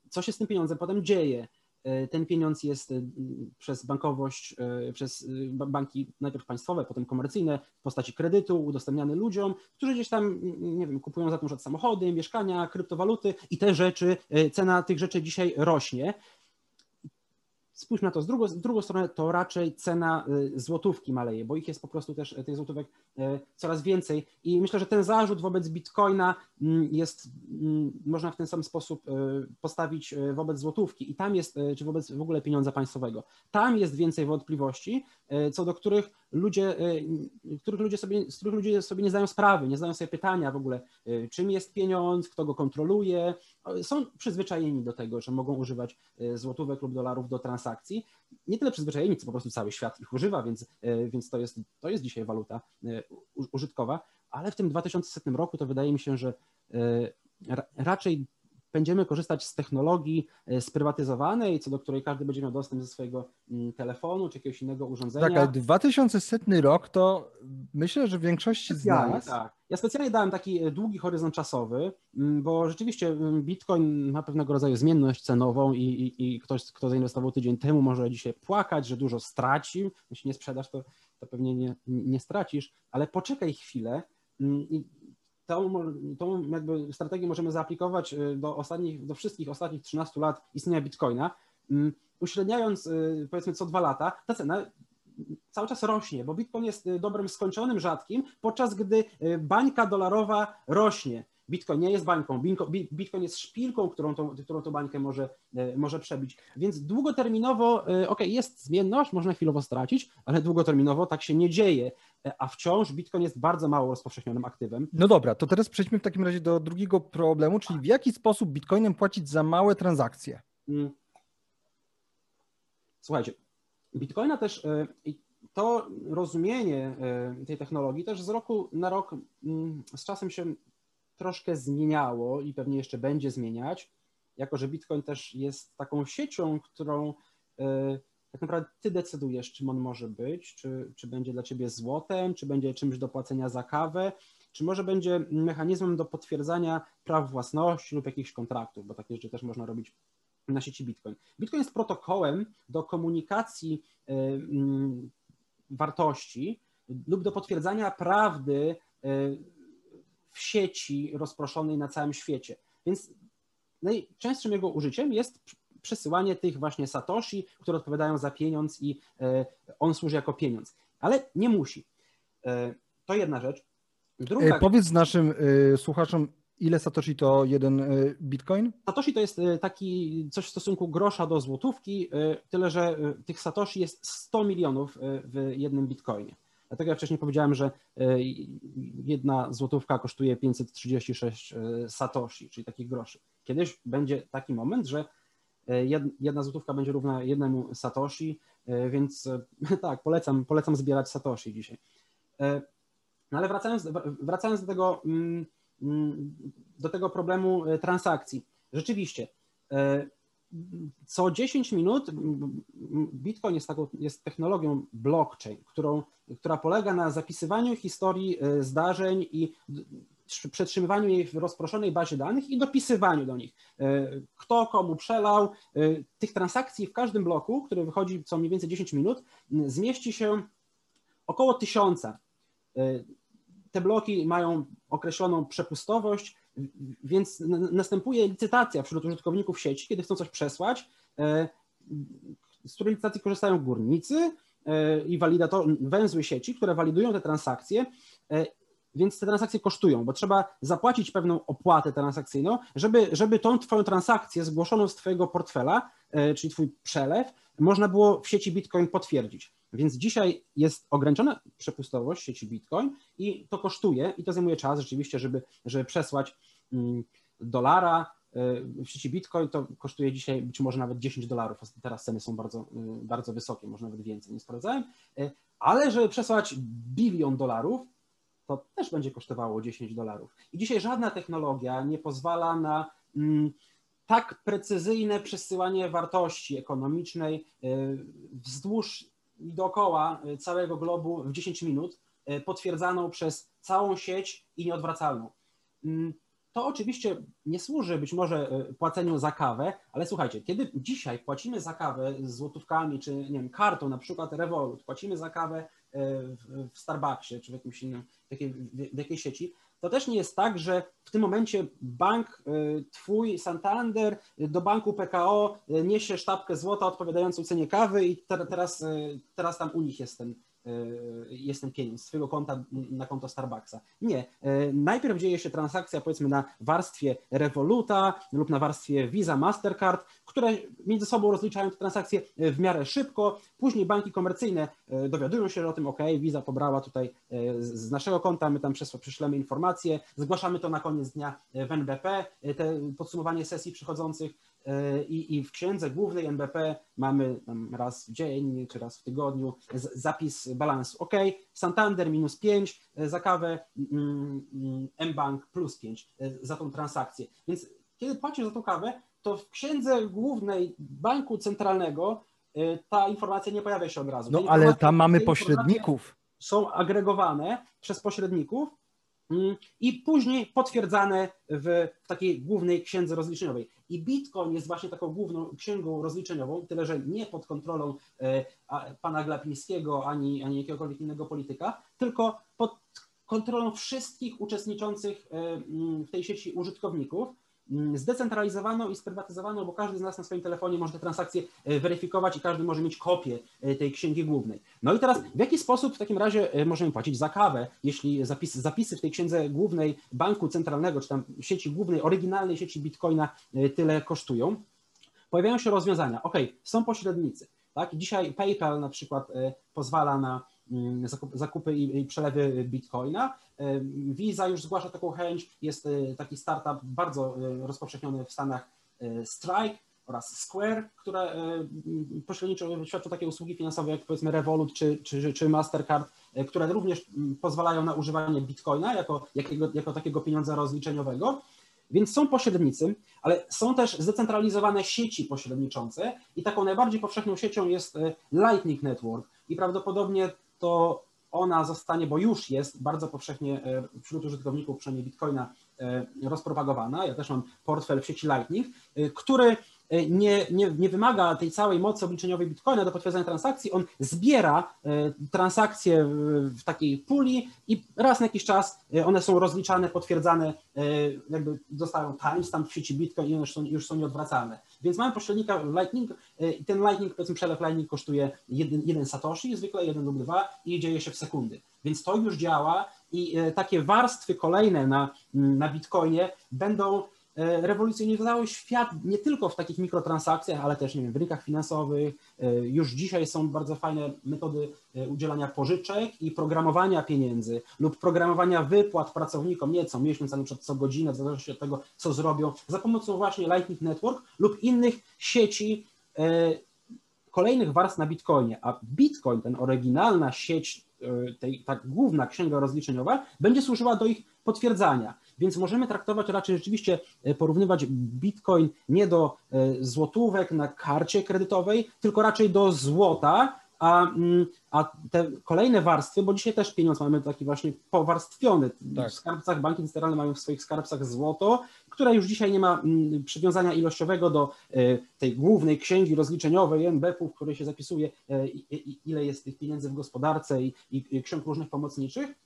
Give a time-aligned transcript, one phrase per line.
[0.10, 1.48] Co się z tym pieniądzem potem dzieje?
[1.86, 3.02] E, ten pieniądz jest e,
[3.58, 4.56] przez bankowość,
[4.90, 10.40] e, przez banki najpierw państwowe, potem komercyjne w postaci kredytu udostępniany ludziom, którzy gdzieś tam,
[10.60, 14.18] nie wiem, kupują za to na samochody, mieszkania, kryptowaluty i te rzeczy,
[14.54, 16.14] cena tych rzeczy dzisiaj rośnie
[17.76, 21.56] spójrz na to z, drugo, z drugą stronę, to raczej cena y, złotówki maleje, bo
[21.56, 22.88] ich jest po prostu też y, tych złotówek
[23.20, 23.22] y,
[23.56, 27.30] coraz więcej i myślę, że ten zarzut wobec bitcoina mm, jest,
[27.62, 29.06] mm, można w ten sam sposób
[29.62, 33.24] postawić wobec złotówki i tam jest, czy wobec w ogóle pieniądza państwowego.
[33.52, 35.06] Tam jest więcej wątpliwości,
[35.54, 36.76] co do których ludzie,
[37.62, 40.56] których ludzie sobie, z których ludzie sobie nie zdają sprawy, nie zdają sobie pytania w
[40.56, 40.82] ogóle,
[41.32, 43.34] czym jest pieniądz, kto go kontroluje.
[43.82, 45.98] Są przyzwyczajeni do tego, że mogą używać
[46.36, 48.06] złotówek lub dolarów do transakcji transakcji.
[48.48, 51.60] Nie tyle przyzwyczajeni, co po prostu cały świat ich używa, więc, e, więc to, jest,
[51.80, 53.04] to jest dzisiaj waluta e,
[53.52, 56.34] użytkowa, ale w tym 2100 roku to wydaje mi się, że
[56.74, 56.78] e,
[57.78, 58.26] raczej
[58.76, 60.28] będziemy korzystać z technologii
[60.60, 64.86] sprywatyzowanej, co do której każdy będzie miał dostęp ze swojego mm, telefonu czy jakiegoś innego
[64.86, 65.28] urządzenia.
[65.28, 67.32] Tak, ale 2100 rok to
[67.74, 69.26] myślę, że w większości z nas...
[69.26, 69.54] Tak.
[69.70, 74.76] Ja specjalnie dałem taki długi horyzont czasowy, mm, bo rzeczywiście mm, Bitcoin ma pewnego rodzaju
[74.76, 79.20] zmienność cenową i, i, i ktoś, kto zainwestował tydzień temu, może dzisiaj płakać, że dużo
[79.20, 79.92] stracił.
[80.10, 80.84] Jeśli nie sprzedasz, to,
[81.20, 84.04] to pewnie nie, nie stracisz, ale poczekaj chwilę
[84.40, 84.84] i
[85.46, 85.74] tą,
[86.20, 91.32] tą jakby strategię możemy zaaplikować y, do, ostatnich, do wszystkich ostatnich 13 lat istnienia Bitcoina,
[91.72, 94.66] mm, uśredniając y, powiedzmy co dwa lata, ta cena
[95.52, 99.04] cały czas rośnie, bo Bitcoin jest y, dobrem skończonym, rzadkim, podczas gdy
[99.40, 101.24] bańka dolarowa rośnie.
[101.50, 102.42] Bitcoin nie jest bańką,
[102.94, 105.30] Bitcoin jest szpilką, którą tą, którą tą bańkę może,
[105.76, 106.38] może przebić.
[106.58, 111.92] Więc długoterminowo, ok, jest zmienność, można chwilowo stracić, ale długoterminowo tak się nie dzieje.
[112.26, 114.88] E, a wciąż Bitcoin jest bardzo mało rozpowszechnionym aktywem.
[114.94, 118.50] No dobra, to teraz przejdźmy w takim razie do drugiego problemu, czyli w jaki sposób
[118.50, 120.42] Bitcoinem płacić za małe transakcje?
[120.68, 120.92] Mm.
[123.02, 123.34] Słuchajcie,
[123.96, 124.88] Bitcoina też e,
[125.54, 130.46] to rozumienie e, tej technologii też z roku na rok mm, z czasem się
[131.16, 133.92] troszkę zmieniało i pewnie jeszcze będzie zmieniać,
[134.38, 137.14] jako że Bitcoin też jest taką siecią, którą
[138.32, 142.46] tak naprawdę ty decydujesz, czym on może być, czy, czy będzie dla ciebie złotem, czy
[142.46, 144.12] będzie czymś do płacenia za kawę,
[144.52, 149.44] czy może będzie mechanizmem do potwierdzania praw własności lub jakichś kontraktów, bo takie rzeczy też
[149.44, 149.96] można robić
[150.48, 151.16] na sieci Bitcoin.
[151.40, 155.12] Bitcoin jest protokołem do komunikacji y, mm,
[155.70, 156.60] wartości
[157.08, 159.38] lub do potwierdzania prawdy y,
[160.36, 162.56] w sieci rozproszonej na całym świecie.
[162.86, 163.12] Więc
[163.82, 165.40] najczęstszym jego użyciem jest
[165.82, 169.46] przesyłanie tych właśnie satoshi, które odpowiadają za pieniądz i e,
[169.80, 170.76] on służy jako pieniądz.
[171.00, 171.86] Ale nie musi.
[172.46, 172.76] E,
[173.06, 173.66] to jedna rzecz.
[174.20, 174.56] Druga...
[174.56, 175.34] E, powiedz naszym
[175.78, 176.28] słuchaczom,
[176.60, 177.82] ile satoshi to jeden
[178.22, 178.72] bitcoin?
[178.86, 182.10] Satoshi to jest taki coś w stosunku grosza do złotówki,
[182.50, 186.36] tyle że tych satoshi jest 100 milionów w jednym bitcoinie.
[186.68, 187.72] Dlatego ja wcześniej powiedziałem, że
[189.04, 191.54] jedna złotówka kosztuje 536
[191.88, 193.20] satoshi, czyli takich groszy.
[193.44, 195.06] Kiedyś będzie taki moment, że
[195.68, 195.86] E,
[196.20, 199.42] jedna złotówka będzie równa jednemu satoshi, e, więc e,
[199.82, 201.78] tak, polecam, polecam zbierać satoshi dzisiaj.
[203.32, 203.88] No ale wracając,
[204.22, 205.46] wracając do, tego, mm,
[205.82, 206.36] mm,
[206.80, 208.46] do tego problemu transakcji.
[208.74, 209.28] Rzeczywiście,
[211.06, 212.12] co 10 minut
[213.14, 216.04] Bitcoin jest, taką, jest technologią blockchain, którą,
[216.40, 219.52] która polega na zapisywaniu historii zdarzeń i
[220.52, 223.54] przetrzymywaniu jej w rozproszonej bazie danych i dopisywaniu do nich.
[223.80, 225.44] E, kto komu przelał.
[225.44, 225.50] E,
[226.20, 229.24] tych transakcji w każdym bloku, który wychodzi co mniej więcej 10 minut,
[229.66, 230.44] zmieści się
[231.28, 232.18] około tysiąca.
[232.78, 232.82] E,
[233.72, 236.36] te bloki mają określoną przepustowość,
[237.04, 240.90] więc następuje licytacja wśród użytkowników sieci, kiedy chcą coś przesłać,
[242.66, 244.32] z której licytacji korzystają górnicy
[245.08, 247.86] i walidator, węzły sieci, które walidują te transakcje
[248.96, 254.44] więc te transakcje kosztują, bo trzeba zapłacić pewną opłatę transakcyjną, żeby, żeby tą Twoją transakcję
[254.44, 257.28] zgłoszoną z Twojego portfela, e, czyli Twój przelew,
[257.60, 259.56] można było w sieci Bitcoin potwierdzić.
[259.74, 265.20] Więc dzisiaj jest ograniczona przepustowość sieci Bitcoin i to kosztuje i to zajmuje czas rzeczywiście,
[265.20, 266.38] żeby, żeby przesłać
[266.74, 267.04] mm,
[267.40, 271.58] dolara e, w sieci Bitcoin to kosztuje dzisiaj być może nawet 10 dolarów.
[271.82, 272.64] Teraz ceny są bardzo, e,
[273.04, 274.84] bardzo wysokie, może nawet więcej, nie sprawdzałem.
[275.60, 276.56] Ale żeby przesłać
[276.96, 277.82] bilion dolarów,
[278.48, 280.36] to też będzie kosztowało 10 dolarów.
[280.54, 283.54] I dzisiaj żadna technologia nie pozwala na mm,
[284.06, 289.06] tak precyzyjne przesyłanie wartości ekonomicznej y, wzdłuż
[289.40, 295.30] i dookoła y, całego globu w 10 minut, y, potwierdzaną przez całą sieć i nieodwracalną.
[295.86, 296.14] Mm,
[296.54, 301.74] to oczywiście nie służy być może płaceniu za kawę, ale słuchajcie, kiedy dzisiaj płacimy za
[301.74, 305.68] kawę z złotówkami, czy nie wiem, kartą, na przykład Revolut, płacimy za kawę
[306.74, 308.54] w Starbucksie, czy w jakimś innym jakiej,
[308.94, 313.40] w jakiej sieci, to też nie jest tak, że w tym momencie bank y, twój
[313.40, 318.86] Santander do banku PKO y, niesie sztabkę złota odpowiadającą cenie kawy i teraz,
[319.36, 320.36] teraz tam u nich jest ten,
[321.30, 323.82] jest ten pieniądz z twojego konta na konto Starbucksa.
[324.02, 324.26] Nie.
[324.74, 330.48] Najpierw dzieje się transakcja powiedzmy na warstwie Revoluta lub na warstwie Visa, Mastercard, które
[330.86, 333.40] między sobą rozliczają te transakcje w miarę szybko.
[333.58, 334.68] Później banki komercyjne
[335.10, 337.14] dowiadują się o tym, ok, Visa pobrała tutaj
[337.60, 342.26] z naszego konta, my tam prześlemy informacje, zgłaszamy to na koniec dnia w NBP,
[342.58, 344.32] te podsumowanie sesji przychodzących
[345.08, 347.40] i, i w księdze głównej NBP mamy
[347.72, 349.56] raz w dzień czy raz w tygodniu
[349.94, 350.98] zapis balansu.
[351.00, 351.14] OK,
[351.54, 353.60] Santander minus 5 za kawę,
[355.10, 356.10] mBank plus 5
[356.42, 357.26] za tą transakcję.
[357.48, 362.26] Więc kiedy płacisz za tą kawę, to w księdze głównej banku centralnego
[362.90, 364.32] ta informacja nie pojawia się od razu.
[364.32, 366.16] No ale tam mamy pośredników.
[366.40, 368.76] Są agregowane przez pośredników mm,
[369.80, 373.70] i później potwierdzane w, takiej głównej księdze rozliczeniowej.
[373.90, 378.46] I Bitcoin jest właśnie taką główną księgą rozliczeniową, tyle że nie pod kontrolą e,
[379.02, 382.72] pana Glapińskiego ani, ani jakiegokolwiek innego polityka, tylko pod
[383.26, 387.45] kontrolą wszystkich uczestniczących e, mm, w tej sieci użytkowników, mm,
[387.96, 392.38] zdecentralizowaną i sprywatyzowaną, bo każdy z nas na swoim telefonie może te transakcje e, weryfikować
[392.38, 393.40] i każdy może mieć kopię
[393.80, 394.62] tej księgi głównej.
[394.84, 398.62] No i teraz w jaki sposób w takim razie możemy płacić za kawę, jeśli zapisy,
[398.62, 403.30] zapisy w tej księdze głównej banku centralnego, czy tam sieci głównej, oryginalnej sieci Bitcoina
[403.76, 404.56] tyle kosztują?
[405.30, 406.24] Pojawiają się rozwiązania.
[406.24, 407.48] Ok, są pośrednicy.
[407.74, 407.96] Tak?
[407.96, 409.28] Dzisiaj PayPal na przykład
[409.74, 410.55] pozwala na Mm,
[411.34, 413.38] zakupy i przelewy Bitcoina.
[413.58, 418.76] E, Visa już zgłasza taką chęć, jest e, taki startup bardzo e, rozpowszechniony w Stanach
[419.24, 421.36] Strike oraz Square, które
[422.28, 426.12] pośredniczo świadczą takie usługi finansowe jak powiedzmy Revolut czy, czy, czy Mastercard,
[426.48, 427.06] które również
[427.42, 431.42] pozwalają na używanie Bitcoina jako, jakiego, jako takiego pieniądza rozliczeniowego.
[431.92, 437.98] Więc są pośrednicy, ale są też zdecentralizowane sieci pośredniczące i taką najbardziej powszechną siecią jest
[438.32, 444.78] Lightning Network i prawdopodobnie to ona zostanie, bo już jest bardzo powszechnie e, wśród użytkowników,
[444.78, 447.06] przynajmniej Bitcoina, e, rozpropagowana.
[447.06, 449.58] Ja też mam portfel w sieci Lightning, e, który
[450.10, 454.74] nie, nie, nie wymaga tej całej mocy obliczeniowej Bitcoina do potwierdzenia transakcji, on zbiera
[455.32, 456.06] transakcje
[456.50, 460.54] w takiej puli i raz na jakiś czas one są rozliczane, potwierdzane,
[461.30, 464.60] jakby dostają timestamp w sieci Bitcoin i one już są, już są nieodwracalne.
[464.86, 466.14] Więc mamy pośrednika Lightning
[466.60, 470.80] i ten Lightning, powiedzmy przelew Lightning kosztuje jeden, jeden satoshi, zwykle jeden lub dwa i
[470.80, 471.62] dzieje się w sekundy.
[471.84, 478.90] Więc to już działa i takie warstwy kolejne na, na Bitcoinie będą E, rewolucjonizowały świat
[479.04, 482.16] nie tylko w takich mikrotransakcjach, ale też nie wiem, w rynkach finansowych.
[482.40, 488.64] E, już dzisiaj są bardzo fajne metody e, udzielania pożyczek i programowania pieniędzy lub programowania
[488.64, 492.54] wypłat pracownikom nie co miesiąc, ale przed co godzinę, w zależności od tego, co zrobią,
[492.68, 495.86] za pomocą właśnie Lightning Network lub innych sieci
[497.32, 498.60] kolejnych warstw na Bitcoinie.
[498.62, 500.86] A Bitcoin, ten oryginalna sieć,
[501.40, 505.14] tej, ta główna księga rozliczeniowa, będzie służyła do ich potwierdzania.
[505.38, 511.90] Więc możemy traktować raczej rzeczywiście, e, porównywać Bitcoin nie do e, złotówek na karcie kredytowej,
[512.00, 517.22] tylko raczej do złota, a, mm, a te kolejne warstwy, bo dzisiaj też pieniądz mamy
[517.22, 518.70] taki właśnie powarstwiony.
[518.96, 519.10] Tak.
[519.10, 523.24] W skarbcach banki centralne mają w swoich skarbcach złoto, które już dzisiaj nie ma mm,
[523.24, 528.10] przywiązania ilościowego do e, tej głównej księgi rozliczeniowej NBP-u, w której się zapisuje,
[529.06, 532.45] ile jest tych pieniędzy w gospodarce i, i ksiąg różnych pomocniczych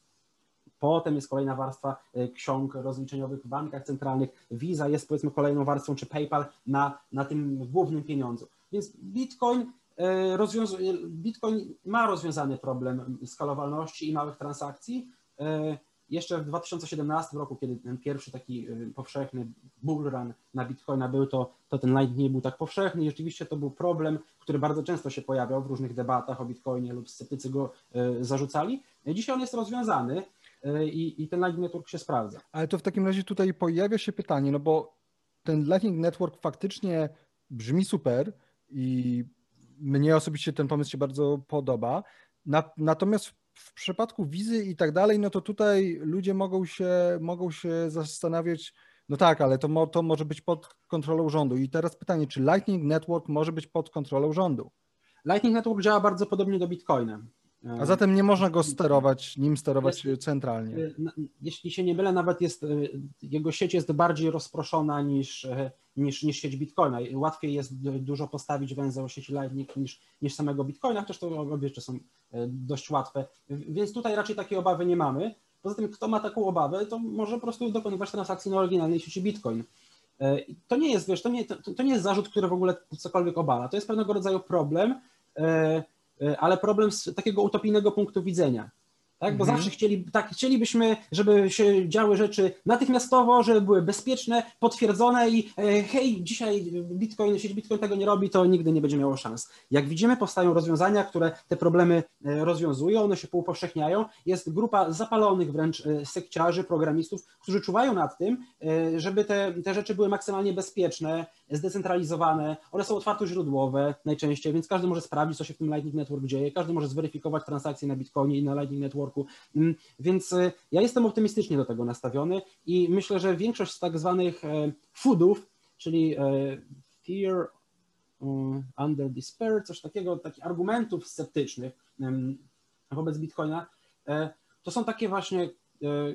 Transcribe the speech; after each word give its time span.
Potem 0.80 1.15
jest 1.15 1.30
kolejna 1.30 1.56
warstwa 1.56 1.96
e, 2.13 2.28
ksiąg 2.28 2.76
rozliczeniowych 2.76 3.44
w 3.44 3.48
bankach 3.48 3.84
centralnych. 3.84 4.48
Visa 4.52 4.88
jest 4.88 5.08
powiedzmy 5.08 5.32
kolejną 5.32 5.65
warstwą, 5.65 5.96
czy 5.96 6.06
PayPal 6.06 6.46
na, 6.68 7.00
na 7.12 7.26
tym 7.26 7.58
głównym 7.72 8.04
pieniądzu. 8.04 8.48
Więc 8.72 8.98
Bitcoin, 8.98 9.72
e, 9.98 10.38
rozwiązuje, 10.38 10.94
Bitcoin 11.08 11.74
ma 11.86 12.08
rozwiązany 12.08 12.58
problem 12.58 13.18
skalowalności 13.26 14.10
i 14.10 14.13
małych 14.13 14.38
transakcji. 14.38 15.08
E, 15.39 15.78
jeszcze 16.10 16.38
w 16.38 16.46
2017 16.46 17.38
roku, 17.38 17.56
kiedy 17.56 17.76
ten 17.76 17.98
pierwszy 17.98 18.32
taki 18.32 18.68
powszechny 18.96 19.48
bull 19.84 20.10
run 20.10 20.34
na 20.54 20.65
Bitcoina 20.65 21.10
był, 21.10 21.28
to, 21.28 21.52
to 21.70 21.78
ten 21.78 21.89
Lightning 21.89 22.20
nie 22.20 22.30
był 22.30 22.42
tak 22.42 22.58
powszechny 22.58 23.04
i 23.04 23.10
rzeczywiście 23.10 23.46
to 23.46 23.56
był 23.56 23.72
problem, 23.72 24.20
który 24.39 24.60
bardzo 24.60 24.84
często 24.84 25.10
się 25.10 25.22
pojawiał 25.22 25.63
w 25.63 25.68
różnych 25.68 25.94
debatach 25.94 26.42
o 26.42 26.46
Bitcoinie 26.46 26.94
lub 26.94 27.10
sceptycy 27.10 27.50
go 27.50 27.72
zarzucali. 28.22 28.84
Dzisiaj 29.08 29.34
on 29.34 29.42
jest 29.42 29.54
rozwiązany. 29.54 30.24
E, 30.63 30.86
i, 30.86 31.24
i 31.24 31.28
ten 31.28 31.39
Lightning 31.39 31.63
Network 31.63 31.88
się 31.88 31.98
sprawdza. 31.98 32.39
Ale 32.52 32.67
to 32.67 32.78
w 32.78 32.82
takim 32.82 33.06
razie 33.06 33.24
tutaj 33.24 33.54
pojawia 33.54 33.98
się 33.98 34.12
pytanie, 34.12 34.52
no 34.52 34.60
bo 34.60 35.00
ten 35.43 35.63
Lightning 35.63 36.00
Network 36.00 36.41
faktycznie 36.41 37.10
brzmi 37.50 37.86
super 37.86 38.34
i 38.69 39.24
mnie 39.80 40.15
osobiście 40.15 40.54
ten 40.54 40.67
pomysł 40.67 40.91
się 40.91 40.98
bardzo 40.98 41.38
podoba. 41.48 42.04
Na, 42.45 42.63
natomiast 42.78 43.34
w 43.54 43.74
przypadku 43.74 44.26
wizy 44.26 44.63
i 44.63 44.76
tak 44.76 44.91
dalej, 44.91 45.19
no 45.19 45.30
to 45.30 45.41
tutaj 45.41 46.00
ludzie 46.02 46.34
mogą 46.34 46.65
się, 46.65 46.89
mogą 47.22 47.52
się 47.52 47.89
zastanawiać, 47.89 48.74
no 49.10 49.17
tak, 49.17 49.41
ale 49.41 49.58
to, 49.58 49.67
mo, 49.67 49.88
to 49.88 50.02
może 50.02 50.26
być 50.26 50.41
pod 50.41 50.76
kontrolą 50.88 51.30
rządu. 51.30 51.58
I 51.58 51.69
teraz 51.69 51.95
pytanie, 51.95 52.28
czy 52.28 52.41
Lightning 52.41 52.84
Network 52.84 53.28
może 53.28 53.52
być 53.52 53.67
pod 53.67 53.89
kontrolą 53.89 54.34
rządu? 54.34 54.72
Lightning 55.26 55.56
Network 55.56 55.82
działa 55.82 56.00
bardzo 56.00 56.26
podobnie 56.26 56.60
do 56.60 56.67
Bitcoina. 56.67 57.26
A 57.67 57.86
zatem 57.86 58.15
nie 58.15 58.24
można 58.24 58.50
go 58.50 58.63
sterować, 58.63 59.38
nim 59.38 59.58
sterować 59.58 60.06
jest, 60.06 60.22
centralnie. 60.22 60.78
Y, 60.78 60.95
jeśli 61.41 61.72
się 61.72 61.84
nie 61.84 61.95
mylę, 61.95 62.13
nawet 62.13 62.41
jest, 62.41 62.63
y, 62.63 63.02
jego 63.22 63.52
sieć 63.52 63.74
jest 63.74 63.91
bardziej 63.91 64.32
rozproszona 64.32 65.02
niż, 65.02 65.43
y, 65.43 65.72
niż, 65.98 66.24
niż 66.24 66.38
sieć 66.38 66.56
Bitcoina. 66.56 67.00
Łatwiej 67.13 67.54
jest 67.54 67.82
dużo 67.82 68.28
postawić 68.28 68.76
węzeł 68.76 69.10
sieci 69.10 69.34
Lightning 69.34 69.76
niż, 69.76 70.02
niż 70.22 70.34
samego 70.34 70.63
Bitcoina, 70.63 71.02
chociaż 71.02 71.17
to 71.17 71.39
obie 71.39 71.67
rzeczy 71.67 71.82
są 71.82 72.00
dość 72.48 72.89
łatwe. 72.89 73.26
Więc 73.50 73.93
tutaj 73.93 74.15
raczej 74.15 74.36
takiej 74.36 74.58
obawy 74.58 74.86
nie 74.86 74.95
mamy. 74.95 75.36
Poza 75.62 75.76
tym, 75.76 75.89
kto 75.89 76.08
ma 76.08 76.19
taką 76.19 76.45
obawę, 76.45 76.86
to 76.86 77.00
może 77.00 77.36
po 77.36 77.41
prostu 77.41 77.72
dokonywać 77.72 78.12
transakcji 78.12 78.52
na 78.52 78.58
oryginalnej 78.58 79.00
sieci 79.00 79.22
Bitcoin. 79.22 79.63
To 80.67 80.78
nie 80.78 80.91
jest, 80.91 81.08
wiesz, 81.08 81.22
to 81.22 81.30
nie, 81.30 81.45
to, 81.45 81.74
to 81.74 81.84
nie 81.84 81.91
jest 81.91 82.04
zarzut, 82.04 82.30
który 82.30 82.48
w 82.48 82.54
ogóle 82.54 82.76
cokolwiek 82.98 83.38
obala. 83.38 83.67
To 83.67 83.78
jest 83.78 83.88
pewnego 83.88 84.13
rodzaju 84.13 84.39
problem, 84.39 85.02
ale 86.40 86.58
problem 86.58 86.92
z 86.92 87.16
takiego 87.16 87.42
utopijnego 87.42 87.92
punktu 87.92 88.24
widzenia. 88.24 88.70
Tak? 89.20 89.38
Bo 89.38 89.44
mhm. 89.44 89.58
zawsze 89.58 89.72
chcieli, 89.72 90.06
tak, 90.12 90.30
chcielibyśmy, 90.30 90.98
żeby 91.12 91.52
się 91.52 91.90
działy 91.90 92.18
rzeczy 92.18 92.52
natychmiastowo, 92.66 93.44
żeby 93.44 93.62
były 93.62 93.82
bezpieczne, 93.82 94.44
potwierdzone 94.60 95.30
i 95.30 95.50
e, 95.58 95.84
hej, 95.84 96.24
dzisiaj 96.24 96.72
Bitcoin, 96.84 97.40
sieć 97.40 97.54
Bitcoin 97.54 97.80
tego 97.80 97.96
nie 97.96 98.06
robi, 98.06 98.30
to 98.30 98.46
nigdy 98.46 98.72
nie 98.72 98.82
będzie 98.82 98.98
miało 98.98 99.18
szans. 99.18 99.50
Jak 99.72 99.88
widzimy, 99.88 100.18
powstają 100.18 100.54
rozwiązania, 100.54 101.04
które 101.04 101.32
te 101.48 101.58
problemy 101.58 102.04
e, 102.26 102.46
rozwiązują, 102.46 103.04
one 103.04 103.18
się 103.18 103.28
półpowszechniają. 103.28 104.06
Jest 104.26 104.54
grupa 104.54 104.92
zapalonych 104.92 105.52
wręcz 105.52 105.84
sekciarzy, 106.06 106.64
programistów, 106.64 107.26
którzy 107.42 107.62
czuwają 107.62 107.94
nad 107.94 108.18
tym, 108.18 108.38
żeby 108.98 109.26
te, 109.26 109.54
te 109.64 109.74
rzeczy 109.74 109.96
były 109.96 110.10
maksymalnie 110.10 110.54
bezpieczne, 110.54 111.26
zdecentralizowane, 111.52 112.58
one 112.72 112.84
są 112.84 112.96
otwartoźródłowe 112.96 113.96
najczęściej, 114.06 114.54
więc 114.54 114.68
każdy 114.68 114.88
może 114.88 115.02
sprawdzić, 115.02 115.38
co 115.38 115.44
się 115.44 115.54
w 115.54 115.58
tym 115.58 115.68
Lightning 115.68 115.96
Network 115.96 116.26
dzieje, 116.26 116.52
każdy 116.52 116.74
może 116.74 116.88
zweryfikować 116.88 117.46
transakcje 117.46 117.88
na 117.88 117.96
Bitcoinie 117.96 118.38
i 118.38 118.44
na 118.44 118.54
Lightning 118.56 118.82
Networku, 118.82 119.26
mm, 119.56 119.76
więc 120.00 120.34
e, 120.34 120.52
ja 120.72 120.82
jestem 120.82 121.06
optymistycznie 121.06 121.58
do 121.58 121.66
tego 121.66 121.86
nastawiony 121.86 122.42
i 122.66 122.88
myślę, 122.90 123.20
że 123.20 123.36
większość 123.36 123.72
z 123.72 123.80
tak 123.80 124.00
zwanych 124.00 124.46
e, 124.46 124.72
foodów, 124.94 125.50
czyli 125.78 126.16
fear 127.06 127.48
under 128.78 129.10
despair, 129.10 129.64
coś 129.66 129.82
takiego, 129.82 130.18
takich 130.18 130.46
argumentów 130.46 131.08
sceptycznych 131.08 131.74
wobec 132.92 133.18
Bitcoina, 133.18 133.68
to 134.64 134.72
są 134.72 134.86
takie 134.86 135.10
właśnie 135.10 135.50
E, 135.50 135.50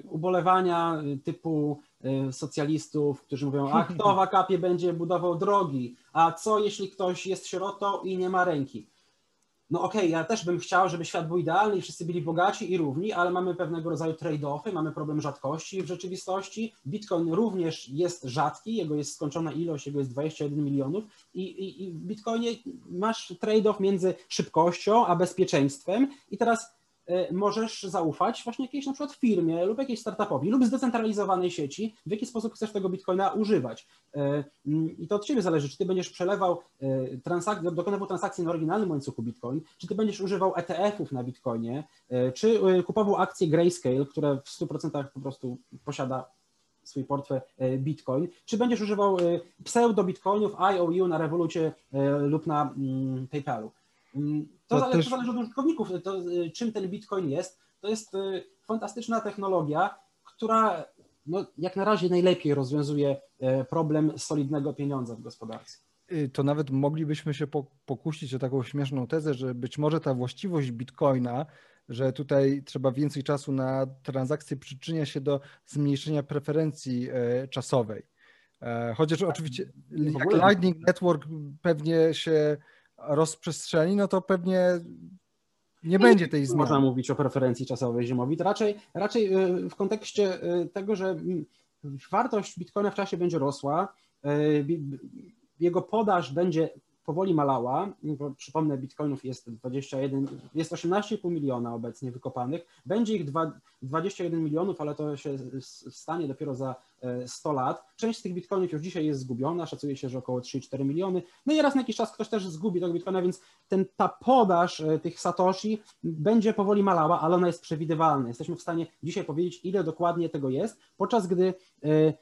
ubolewania 0.09 0.95
e, 0.95 1.17
typu 1.17 1.81
e, 2.05 2.33
socjalistów, 2.33 3.23
którzy 3.23 3.47
mówią, 3.47 3.71
a 3.71 3.85
kto 3.85 4.15
w 4.15 4.19
akapie 4.19 4.59
będzie 4.59 4.93
budował 4.93 5.39
drogi, 5.39 5.97
a 6.13 6.33
co 6.33 6.59
jeśli 6.59 6.91
ktoś 6.91 7.27
jest 7.27 7.47
sierotą 7.47 8.03
i 8.03 8.19
nie 8.19 8.31
ma 8.31 8.45
ręki. 8.45 8.87
No 9.71 9.83
okej, 9.83 10.01
okay, 10.01 10.11
ja 10.11 10.25
też 10.25 10.45
bym 10.45 10.59
chciał, 10.59 10.89
żeby 10.89 11.05
świat 11.05 11.29
był 11.29 11.39
idealny 11.39 11.77
i 11.77 11.83
wszyscy 11.83 12.05
byli 12.05 12.23
bogaci 12.23 12.73
i 12.73 12.79
równi, 12.79 13.13
ale 13.13 13.31
mamy 13.31 13.55
pewnego 13.55 13.91
rodzaju 13.91 14.13
trade-offy, 14.13 14.73
mamy 14.73 14.93
problem 14.93 15.21
rzadkości 15.21 15.83
w 15.83 15.87
rzeczywistości. 15.87 16.75
Bitcoin 16.87 17.33
również 17.33 17.89
jest 17.89 18.25
rzadki, 18.25 18.77
jego 18.77 18.95
jest 18.95 19.15
skończona 19.15 19.53
ilość, 19.53 19.87
jego 19.87 19.99
jest 19.99 20.11
21 20.11 20.65
milionów 20.65 21.05
i, 21.35 21.43
i, 21.43 21.85
i 21.85 21.93
w 21.93 21.97
Bitcoinie 21.97 22.51
masz 22.91 23.33
trade-off 23.41 23.81
między 23.81 24.15
szybkością 24.29 25.07
a 25.07 25.17
bezpieczeństwem 25.17 26.09
i 26.31 26.39
teraz 26.39 26.74
E, 26.74 26.74
możesz 27.33 27.83
zaufać 27.83 28.45
właśnie 28.45 28.65
jakiejś 28.65 28.87
na 28.87 28.93
przykład 28.93 29.13
firmie 29.13 29.65
lub 29.65 29.79
jakiejś 29.79 30.01
startupowi 30.01 30.51
lub 30.51 30.65
zdecentralizowanej 30.65 31.51
sieci, 31.51 31.95
w 32.07 32.11
jaki 32.11 32.27
sposób 32.27 32.55
chcesz 32.55 32.73
tego 32.73 32.89
bitcoina 32.89 33.33
używać. 33.33 33.89
E, 34.15 34.45
mm, 34.67 34.99
I 34.99 35.07
to 35.07 35.17
od 35.17 35.25
ciebie 35.25 35.43
zależy, 35.43 35.69
czy 35.69 35.79
ty 35.79 35.85
będziesz 35.85 36.11
przelewał, 36.11 36.61
e, 36.81 36.87
transak- 37.17 37.75
dokonywał 37.75 38.07
transakcji 38.07 38.45
na 38.45 38.51
oryginalnym 38.51 38.91
łańcuchu 38.91 39.23
bitcoin, 39.23 39.61
czy 39.79 39.87
ty 39.87 39.95
będziesz 39.95 40.21
używał 40.21 40.53
ETF-ów 40.57 41.13
na 41.13 41.25
bitcoinie, 41.25 41.85
czy 42.35 42.61
kupował 42.87 43.17
akcje 43.17 43.49
Grayscale, 43.49 44.07
które 44.07 44.39
w 44.45 44.49
100% 44.49 45.05
po 45.15 45.21
prostu 45.21 45.59
posiada 45.85 46.25
swój 46.83 47.05
portfel 47.05 47.41
Bitcoin, 47.79 48.29
czy 48.45 48.59
będziesz 48.59 48.81
używał 48.81 49.17
pseudo-bitcoinów 49.65 50.55
IOU 50.59 51.09
na 51.09 51.19
Revolucie 51.19 51.73
lub 52.21 52.47
na 52.47 52.73
mm, 52.77 53.29
PayPalu. 53.29 53.71
Mm, 54.15 54.47
to, 54.67 54.75
to, 54.75 54.81
zależy, 54.81 54.99
też... 54.99 55.05
to 55.05 55.11
zależy 55.11 55.31
od 55.31 55.37
użytkowników, 55.37 55.89
to, 56.05 56.31
y, 56.31 56.51
czym 56.51 56.73
ten 56.73 56.89
Bitcoin 56.89 57.31
jest. 57.31 57.61
To 57.81 57.89
jest 57.89 58.15
y, 58.15 58.45
fantastyczna 58.67 59.21
technologia, 59.21 59.95
która 60.25 60.85
no, 61.27 61.47
jak 61.59 61.77
na 61.77 61.85
razie 61.85 62.09
najlepiej 62.09 62.55
rozwiązuje 62.55 63.21
e, 63.41 63.65
problem 63.65 64.19
solidnego 64.19 64.75
pieniądza 64.75 65.17
w 65.17 65.21
gospodarce. 65.21 65.79
Y, 66.13 66.29
to 66.29 66.43
nawet 66.43 66.71
moglibyśmy 66.71 67.35
się 67.35 67.47
pokusić 67.87 68.35
o 68.35 68.39
taką 68.39 68.63
śmieszną 68.63 69.07
tezę, 69.07 69.35
że 69.35 69.55
być 69.55 69.79
może 69.79 70.01
ta 70.01 70.15
właściwość 70.15 70.71
Bitcoina, 70.71 71.47
że 71.89 72.13
tutaj 72.13 72.63
trzeba 72.67 72.93
więcej 72.93 73.23
czasu 73.23 73.53
na 73.53 73.87
transakcje, 74.03 74.57
przyczynia 74.57 75.07
się 75.07 75.21
do 75.21 75.41
zmniejszenia 75.67 76.23
preferencji 76.23 77.09
e, 77.11 77.49
czasowej. 77.49 78.03
E, 78.63 78.95
chociaż 78.97 79.23
oczywiście 79.23 79.73
jak 79.91 80.33
Lightning 80.33 80.87
Network 80.87 81.27
pewnie 81.63 82.15
się 82.15 82.57
rozprzestrzeni, 82.99 83.97
no 83.97 84.09
to 84.09 84.23
pewnie 84.23 84.81
nie 85.85 85.99
będzie 85.99 86.29
tej 86.29 86.47
zmiany. 86.47 86.59
Można 86.59 86.81
mówić 86.81 87.11
o 87.11 87.15
preferencji 87.15 87.67
czasowej 87.67 88.07
zimowi. 88.07 88.37
To 88.37 88.45
raczej, 88.45 88.75
raczej 88.95 89.37
y, 89.37 89.71
w 89.71 89.75
kontekście 89.75 90.45
y, 90.45 90.69
tego, 90.69 90.97
że 90.97 91.09
mm, 91.09 91.45
wartość 92.11 92.59
bitcoina 92.59 92.91
w 92.91 92.95
czasie 92.95 93.17
będzie 93.17 93.39
rosła, 93.39 93.95
y, 94.27 94.67
jego 95.61 95.83
podaż 95.83 96.33
będzie 96.33 96.71
powoli 97.05 97.35
malała. 97.35 97.93
Przypomnę, 98.37 98.79
bitcoinów 98.79 99.25
jest 99.25 99.51
21, 99.51 100.27
jest 100.55 100.73
18,5 100.73 101.31
miliona 101.31 101.75
obecnie 101.75 102.13
wykopanych. 102.13 102.67
Będzie 102.87 103.15
ich 103.15 103.25
21 103.83 104.45
milionów, 104.45 104.81
ale 104.81 104.95
to 104.95 105.17
się 105.17 105.37
stanie 105.91 106.29
dopiero 106.29 106.55
za 106.55 106.75
100 107.27 107.51
e, 107.51 107.53
lat. 107.53 107.85
Część 107.97 108.19
z 108.19 108.23
tych 108.23 108.35
bitcoinów 108.35 108.73
już 108.73 108.83
dzisiaj 108.83 109.07
jest 109.07 109.21
zgubiona, 109.21 109.67
szacuje 109.67 109.97
się, 109.97 110.09
że 110.09 110.19
około 110.19 110.41
3-4 110.41 110.85
miliony. 110.85 111.23
No 111.47 111.55
i 111.55 111.63
raz 111.63 111.75
na 111.75 111.81
jakiś 111.81 111.97
czas 111.97 112.13
ktoś 112.13 112.29
też 112.29 112.49
zgubi 112.49 112.81
tego 112.81 112.93
bitcoina, 112.93 113.23
więc 113.23 113.41
ten, 113.69 113.85
ta 113.97 114.09
podaż 114.09 114.81
e, 114.81 114.99
tych 114.99 115.21
satoshi 115.21 115.83
będzie 116.03 116.55
powoli 116.55 116.83
malała, 116.83 117.21
ale 117.21 117.37
ona 117.37 117.47
jest 117.47 117.63
przewidywalna. 117.63 118.29
Jesteśmy 118.29 118.57
w 118.57 118.63
stanie 118.63 118.87
dzisiaj 119.03 119.25
powiedzieć, 119.25 119.61
ile 119.65 119.85
dokładnie 119.85 120.29
tego 120.29 120.51
jest, 120.51 120.79
podczas 120.97 121.27
gdy 121.27 121.55
e, 121.85 122.13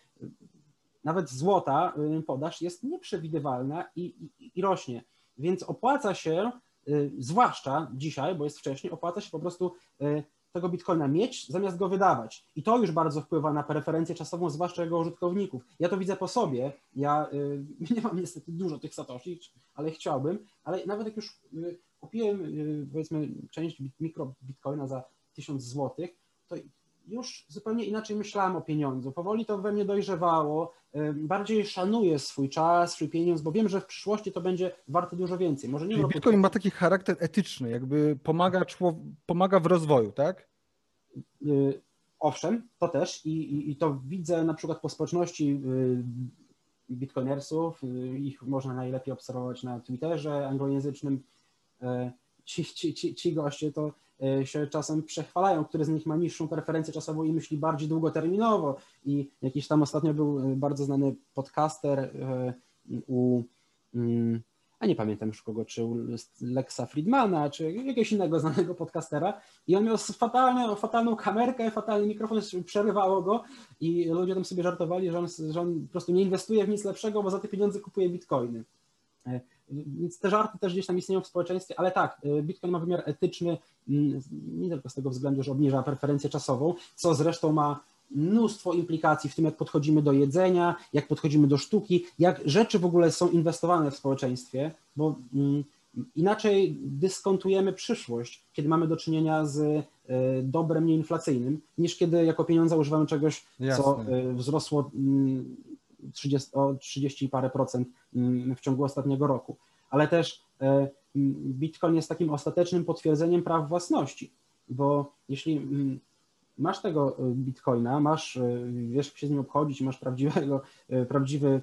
nawet 1.05 1.31
złota 1.31 1.95
y, 2.19 2.23
podaż 2.23 2.63
jest 2.63 2.83
nieprzewidywalna 2.83 3.85
i, 3.97 4.03
i, 4.39 4.51
i 4.55 4.63
rośnie. 4.63 5.05
Więc 5.39 5.63
opłaca 5.63 6.15
się, 6.15 6.51
y, 6.89 7.13
zwłaszcza 7.19 7.91
dzisiaj, 7.95 8.35
bo 8.35 8.45
jest 8.45 8.59
wcześniej, 8.59 8.93
opłaca 8.93 9.21
się 9.21 9.31
po 9.31 9.39
prostu 9.39 9.73
y, 10.03 10.25
tego 10.53 10.69
bitcoina 10.69 11.09
mieć, 11.09 11.49
zamiast 11.49 11.77
go 11.77 11.89
wydawać. 11.89 12.47
I 12.57 12.63
to 12.63 12.79
już 12.79 12.93
bardzo 12.93 13.21
wpływa 13.21 13.53
na 13.53 13.63
preferencję 13.63 14.15
czasową, 14.15 14.51
zwłaszcza 14.51 14.83
jego 14.83 14.99
użytkowników. 14.99 15.63
Ja 15.81 15.89
to 15.89 15.97
widzę 15.97 16.17
po 16.17 16.29
sobie. 16.29 16.73
Ja 16.97 17.27
nie 17.97 18.01
mam 18.03 18.21
niestety 18.21 18.53
dużo 18.53 18.79
tych 18.79 18.95
satoshi, 18.95 19.41
ale 19.75 19.91
chciałbym, 19.91 20.47
ale 20.65 20.87
nawet 20.87 21.07
jak 21.07 21.17
już 21.17 21.41
kupiłem 22.01 22.53
powiedzmy 22.93 23.29
część 23.51 23.83
mikro 24.01 24.35
bitcoina 24.43 24.87
za 24.87 25.05
1000 25.35 25.65
złotych, 25.65 26.17
to 26.49 26.57
już 27.09 27.45
zupełnie 27.49 27.85
inaczej 27.85 28.17
myślałem 28.17 28.57
o 28.57 28.61
pieniądzu. 28.61 29.13
Powoli 29.13 29.47
to 29.47 29.59
we 29.59 29.73
mnie 29.73 29.85
dojrzewało, 29.85 30.73
bardziej 31.15 31.67
szanuję 31.67 32.19
swój 32.19 32.49
czas, 32.49 32.93
swój 32.93 33.09
pieniądz, 33.09 33.41
bo 33.41 33.53
wiem, 33.53 33.69
że 33.69 33.81
w 33.81 33.87
przyszłości 33.87 34.33
to 34.33 34.41
będzie 34.41 34.73
warte 34.89 35.17
dużo 35.17 35.39
więcej. 35.39 35.71
Może 35.71 35.87
nie 35.87 35.95
Czyli 35.95 36.09
Bitcoin 36.09 36.41
ma 36.41 36.51
taki 36.51 36.71
charakter 36.71 37.17
etyczny, 37.21 37.71
jakby 37.71 38.19
pomaga, 38.23 38.63
pomaga 39.27 39.61
w 39.61 39.67
rozwoju, 39.67 40.13
tak? 40.13 40.49
Y, 41.47 41.81
owszem, 42.21 42.69
to 42.79 42.89
też 42.89 43.27
I, 43.27 43.31
i, 43.31 43.71
i 43.71 43.77
to 43.77 44.01
widzę 44.07 44.45
na 44.45 44.55
przykład 44.55 44.81
po 44.81 44.89
społeczności 44.89 45.61
y, 46.91 46.95
bitcoinersów, 46.95 47.85
y, 47.85 48.19
ich 48.19 48.43
można 48.43 48.75
najlepiej 48.75 49.13
obserwować 49.13 49.63
na 49.63 49.81
Twitterze 49.81 50.49
anglojęzycznym. 50.49 51.23
Ci, 52.45 52.65
ci, 52.65 52.95
ci, 52.95 53.15
ci 53.15 53.33
goście 53.33 53.73
to 53.73 53.93
E, 54.12 54.12
się 54.45 54.67
czasem 54.67 55.03
przechwalają, 55.03 55.65
który 55.65 55.85
z 55.85 55.89
nich 55.89 56.07
ma 56.07 56.17
niższą 56.17 56.49
preferencję 56.49 56.95
czasową 56.95 57.23
i 57.23 57.33
myśli 57.33 57.59
bardziej 57.59 57.89
długoterminowo. 57.89 58.77
I 59.05 59.31
jakiś 59.43 59.69
tam 59.69 59.83
ostatnio 59.83 60.15
był 60.15 60.39
e, 60.39 60.57
bardzo 60.57 60.85
znany 60.85 61.15
podcaster 61.35 61.99
e, 61.99 62.55
u, 63.07 63.43
mm, 63.95 64.43
a 64.79 64.87
nie 64.87 64.97
pamiętam 64.97 65.29
już 65.29 65.43
kogo, 65.43 65.65
czy 65.65 65.85
u 65.85 65.97
Lexa 66.41 66.87
Friedmana, 66.87 67.51
czy 67.51 67.73
jakiegoś 67.73 68.13
innego 68.13 68.41
znanego 68.41 68.75
podcastera 68.75 69.41
i 69.67 69.77
on 69.77 69.85
miał 69.85 69.99
fatalną, 69.99 70.75
fatalną 70.75 71.17
kamerkę, 71.17 71.71
fatalny 71.71 72.07
mikrofon, 72.07 72.41
przerywało 72.65 73.23
go 73.23 73.45
i 73.81 74.05
ludzie 74.05 74.35
tam 74.35 74.45
sobie 74.45 74.63
żartowali, 74.63 75.11
że 75.11 75.19
on, 75.19 75.27
że 75.51 75.61
on 75.61 75.87
po 75.87 75.93
prostu 75.93 76.13
nie 76.13 76.23
inwestuje 76.23 76.65
w 76.65 76.69
nic 76.69 76.85
lepszego, 76.85 77.23
bo 77.23 77.31
za 77.31 77.39
te 77.39 77.49
pieniądze 77.49 77.81
kupuje 77.81 78.09
bitcoiny. 78.09 78.65
Więc 79.73 80.19
te 80.19 80.31
żarty 80.31 80.59
też 80.59 80.73
gdzieś 80.73 80.87
tam 80.87 80.99
istnieją 80.99 81.21
w 81.21 81.27
społeczeństwie, 81.27 81.75
ale 81.79 81.91
tak, 81.91 82.21
y, 82.25 82.43
Bitcoin 82.43 82.73
ma 82.73 82.79
wymiar 82.79 83.03
etyczny 83.07 83.59
mm, 83.89 84.21
nie 84.59 84.69
tylko 84.69 84.89
z 84.89 84.95
tego 84.95 85.11
względu, 85.11 85.43
że 85.43 85.53
obniża 85.53 85.83
preferencję 85.83 86.31
czasową, 86.31 86.75
co 86.97 87.15
zresztą 87.15 87.53
ma 87.53 87.81
mnóstwo 88.11 88.73
implikacji 88.73 89.31
w 89.31 89.35
tym, 89.35 89.45
jak 89.45 89.57
podchodzimy 89.57 90.03
do 90.03 90.13
jedzenia, 90.13 90.77
jak 90.93 91.09
podchodzimy 91.09 91.47
do 91.47 91.59
sztuki, 91.59 92.05
jak 92.19 92.41
rzeczy 92.45 92.79
w 92.79 92.85
ogóle 92.85 93.13
są 93.13 93.29
inwestowane 93.29 93.91
w 93.91 93.97
społeczeństwie, 93.97 94.71
bo 94.97 95.15
mm, 95.35 95.65
inaczej 96.17 96.77
dyskontujemy 96.81 97.73
przyszłość, 97.73 98.43
kiedy 98.53 98.69
mamy 98.69 98.89
do 98.89 98.97
czynienia 98.97 99.47
z 99.47 99.59
y, 99.59 99.85
dobrem 100.43 100.87
nieinflacyjnym, 100.87 101.61
niż 101.79 101.97
kiedy 101.97 102.25
jako 102.25 102.45
pieniądze 102.45 102.77
używamy 102.77 103.07
czegoś, 103.07 103.45
Jasne. 103.61 103.85
co 103.85 104.05
y, 104.31 104.35
wzrosło 104.35 104.91
mm, 104.95 105.57
30, 106.13 106.51
o 106.55 106.75
30 106.75 107.29
parę 107.29 107.51
procent 107.51 107.89
mm, 108.15 108.57
w 108.57 108.61
ciągu 108.61 108.85
ostatniego 108.85 109.27
roku. 109.27 109.57
Ale 109.91 110.09
też 110.09 110.43
e, 110.61 110.89
Bitcoin 111.47 111.95
jest 111.95 112.09
takim 112.09 112.31
ostatecznym 112.31 112.85
potwierdzeniem 112.85 113.43
praw 113.43 113.69
własności, 113.69 114.33
bo 114.69 115.13
jeśli 115.29 115.57
mm, 115.57 116.01
masz 116.59 116.83
tego 116.83 117.19
e, 117.19 117.23
Bitcoina, 117.35 118.01
masz, 118.01 118.37
e, 118.37 118.59
wiesz 118.89 119.07
jak 119.07 119.17
się 119.17 119.27
z 119.27 119.31
nim 119.31 119.41
obchodzić, 119.41 119.81
masz 119.81 119.99
prawdziwego, 119.99 120.63
prawdziwy 121.09 121.63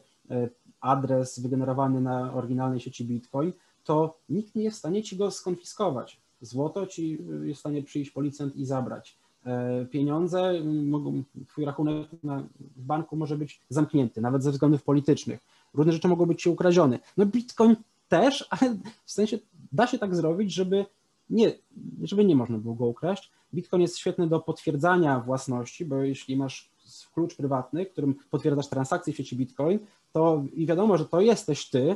adres 0.81 1.39
wygenerowany 1.39 2.01
na 2.01 2.33
oryginalnej 2.33 2.79
sieci 2.79 3.05
Bitcoin, 3.05 3.53
to 3.83 4.19
nikt 4.29 4.55
nie 4.55 4.63
jest 4.63 4.77
w 4.77 4.79
stanie 4.79 5.03
ci 5.03 5.17
go 5.17 5.31
skonfiskować. 5.31 6.21
Złoto 6.41 6.87
ci 6.87 7.17
jest 7.43 7.57
w 7.57 7.59
stanie 7.59 7.83
przyjść 7.83 8.11
policjant 8.11 8.55
i 8.55 8.65
zabrać. 8.65 9.17
E, 9.45 9.85
pieniądze, 9.85 10.53
mogą, 10.63 11.23
twój 11.47 11.65
rachunek 11.65 12.07
na, 12.23 12.43
w 12.59 12.81
banku 12.81 13.15
może 13.15 13.37
być 13.37 13.61
zamknięty, 13.69 14.21
nawet 14.21 14.43
ze 14.43 14.51
względów 14.51 14.83
politycznych. 14.83 15.39
Różne 15.73 15.93
rzeczy 15.93 16.07
mogą 16.07 16.25
być 16.25 16.41
ci 16.41 16.49
ukradzione. 16.49 16.99
No 17.17 17.25
Bitcoin 17.25 17.75
też, 18.09 18.47
ale 18.49 18.77
w 19.05 19.11
sensie 19.11 19.39
da 19.71 19.87
się 19.87 19.99
tak 19.99 20.15
zrobić, 20.15 20.53
żeby 20.53 20.85
nie, 21.29 21.51
żeby 22.03 22.25
nie 22.25 22.35
można 22.35 22.57
było 22.57 22.75
go 22.75 22.85
ukraść. 22.85 23.31
Bitcoin 23.53 23.81
jest 23.81 23.97
świetny 23.97 24.27
do 24.27 24.39
potwierdzania 24.39 25.19
własności, 25.19 25.85
bo 25.85 25.95
jeśli 25.95 26.37
masz 26.37 26.69
klucz 27.13 27.35
prywatny, 27.35 27.85
którym 27.85 28.15
potwierdzasz 28.31 28.67
transakcje 28.67 29.13
w 29.13 29.17
sieci 29.17 29.35
Bitcoin, 29.35 29.79
to 30.13 30.43
i 30.53 30.65
wiadomo, 30.65 30.97
że 30.97 31.05
to 31.05 31.21
jesteś 31.21 31.69
ty, 31.69 31.95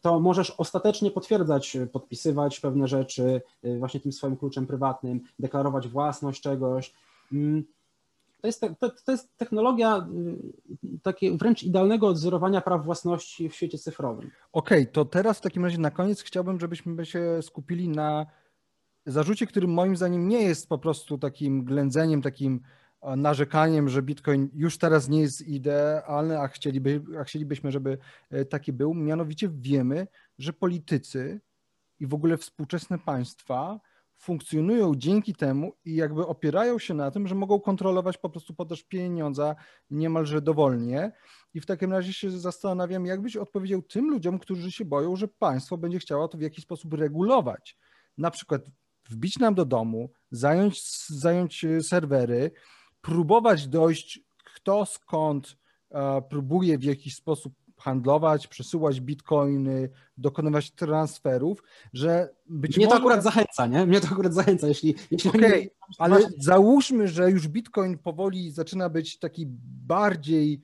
to 0.00 0.20
możesz 0.20 0.50
ostatecznie 0.50 1.10
potwierdzać, 1.10 1.76
podpisywać 1.92 2.60
pewne 2.60 2.88
rzeczy 2.88 3.42
właśnie 3.78 4.00
tym 4.00 4.12
swoim 4.12 4.36
kluczem 4.36 4.66
prywatnym, 4.66 5.20
deklarować 5.38 5.88
własność 5.88 6.42
czegoś. 6.42 6.94
Mm, 7.32 7.64
to 8.40 8.46
jest, 8.46 8.60
to, 8.78 8.90
to 9.04 9.12
jest 9.12 9.36
technologia 9.36 10.08
y, 10.84 10.98
takie 11.02 11.36
wręcz 11.36 11.62
idealnego 11.62 12.06
odzorowania 12.06 12.60
praw 12.60 12.84
własności 12.84 13.48
w 13.48 13.54
świecie 13.54 13.78
cyfrowym. 13.78 14.30
Okej, 14.52 14.82
okay, 14.82 14.92
to 14.92 15.04
teraz 15.04 15.38
w 15.38 15.40
takim 15.40 15.64
razie 15.64 15.78
na 15.78 15.90
koniec 15.90 16.22
chciałbym, 16.22 16.60
żebyśmy 16.60 17.06
się 17.06 17.42
skupili 17.42 17.88
na 17.88 18.26
zarzucie, 19.06 19.46
który 19.46 19.68
moim 19.68 19.96
zdaniem 19.96 20.28
nie 20.28 20.42
jest 20.42 20.68
po 20.68 20.78
prostu 20.78 21.18
takim 21.18 21.64
ględzeniem, 21.64 22.22
takim 22.22 22.60
narzekaniem, 23.02 23.88
że 23.88 24.02
Bitcoin 24.02 24.50
już 24.54 24.78
teraz 24.78 25.08
nie 25.08 25.20
jest 25.20 25.40
idealny, 25.40 26.40
a, 26.40 26.48
chcieliby, 26.48 27.02
a 27.20 27.24
chcielibyśmy, 27.24 27.72
żeby 27.72 27.98
e, 28.30 28.44
taki 28.44 28.72
był. 28.72 28.94
Mianowicie 28.94 29.48
wiemy, 29.52 30.06
że 30.38 30.52
politycy 30.52 31.40
i 32.00 32.06
w 32.06 32.14
ogóle 32.14 32.36
współczesne 32.36 32.98
państwa 32.98 33.80
funkcjonują 34.18 34.94
dzięki 34.94 35.34
temu 35.34 35.72
i 35.84 35.94
jakby 35.94 36.26
opierają 36.26 36.78
się 36.78 36.94
na 36.94 37.10
tym, 37.10 37.26
że 37.26 37.34
mogą 37.34 37.60
kontrolować 37.60 38.18
po 38.18 38.30
prostu 38.30 38.54
podaż 38.54 38.82
pieniądza 38.82 39.56
niemalże 39.90 40.42
dowolnie. 40.42 41.12
I 41.54 41.60
w 41.60 41.66
takim 41.66 41.92
razie 41.92 42.12
się 42.12 42.30
zastanawiam, 42.30 43.06
jak 43.06 43.22
byś 43.22 43.36
odpowiedział 43.36 43.82
tym 43.82 44.10
ludziom, 44.10 44.38
którzy 44.38 44.72
się 44.72 44.84
boją, 44.84 45.16
że 45.16 45.28
państwo 45.28 45.76
będzie 45.76 45.98
chciało 45.98 46.28
to 46.28 46.38
w 46.38 46.40
jakiś 46.40 46.64
sposób 46.64 46.94
regulować. 46.94 47.78
Na 48.18 48.30
przykład 48.30 48.62
wbić 49.10 49.38
nam 49.38 49.54
do 49.54 49.64
domu, 49.64 50.10
zająć, 50.30 51.06
zająć 51.08 51.64
e, 51.64 51.82
serwery, 51.82 52.50
próbować 53.08 53.68
dojść 53.68 54.28
kto 54.54 54.86
skąd 54.86 55.56
e, 55.90 56.22
próbuje 56.22 56.78
w 56.78 56.82
jakiś 56.82 57.16
sposób 57.16 57.54
handlować, 57.76 58.46
przesyłać 58.46 59.00
bitcoiny, 59.00 59.90
dokonywać 60.16 60.70
transferów, 60.70 61.62
że 61.92 62.34
być 62.46 62.76
Mnie 62.76 62.86
może... 62.86 62.96
to 62.96 63.02
akurat 63.02 63.22
zachęca, 63.22 63.66
nie? 63.66 63.86
Mnie 63.86 64.00
to 64.00 64.06
akurat 64.06 64.34
zachęca, 64.34 64.68
jeśli... 64.68 64.94
jeśli 65.10 65.30
Okej, 65.30 65.42
okay, 65.42 65.70
ale 65.98 66.20
załóżmy, 66.38 67.08
że 67.08 67.30
już 67.30 67.48
bitcoin 67.48 67.98
powoli 67.98 68.50
zaczyna 68.50 68.88
być 68.88 69.18
taki 69.18 69.46
bardziej, 69.86 70.62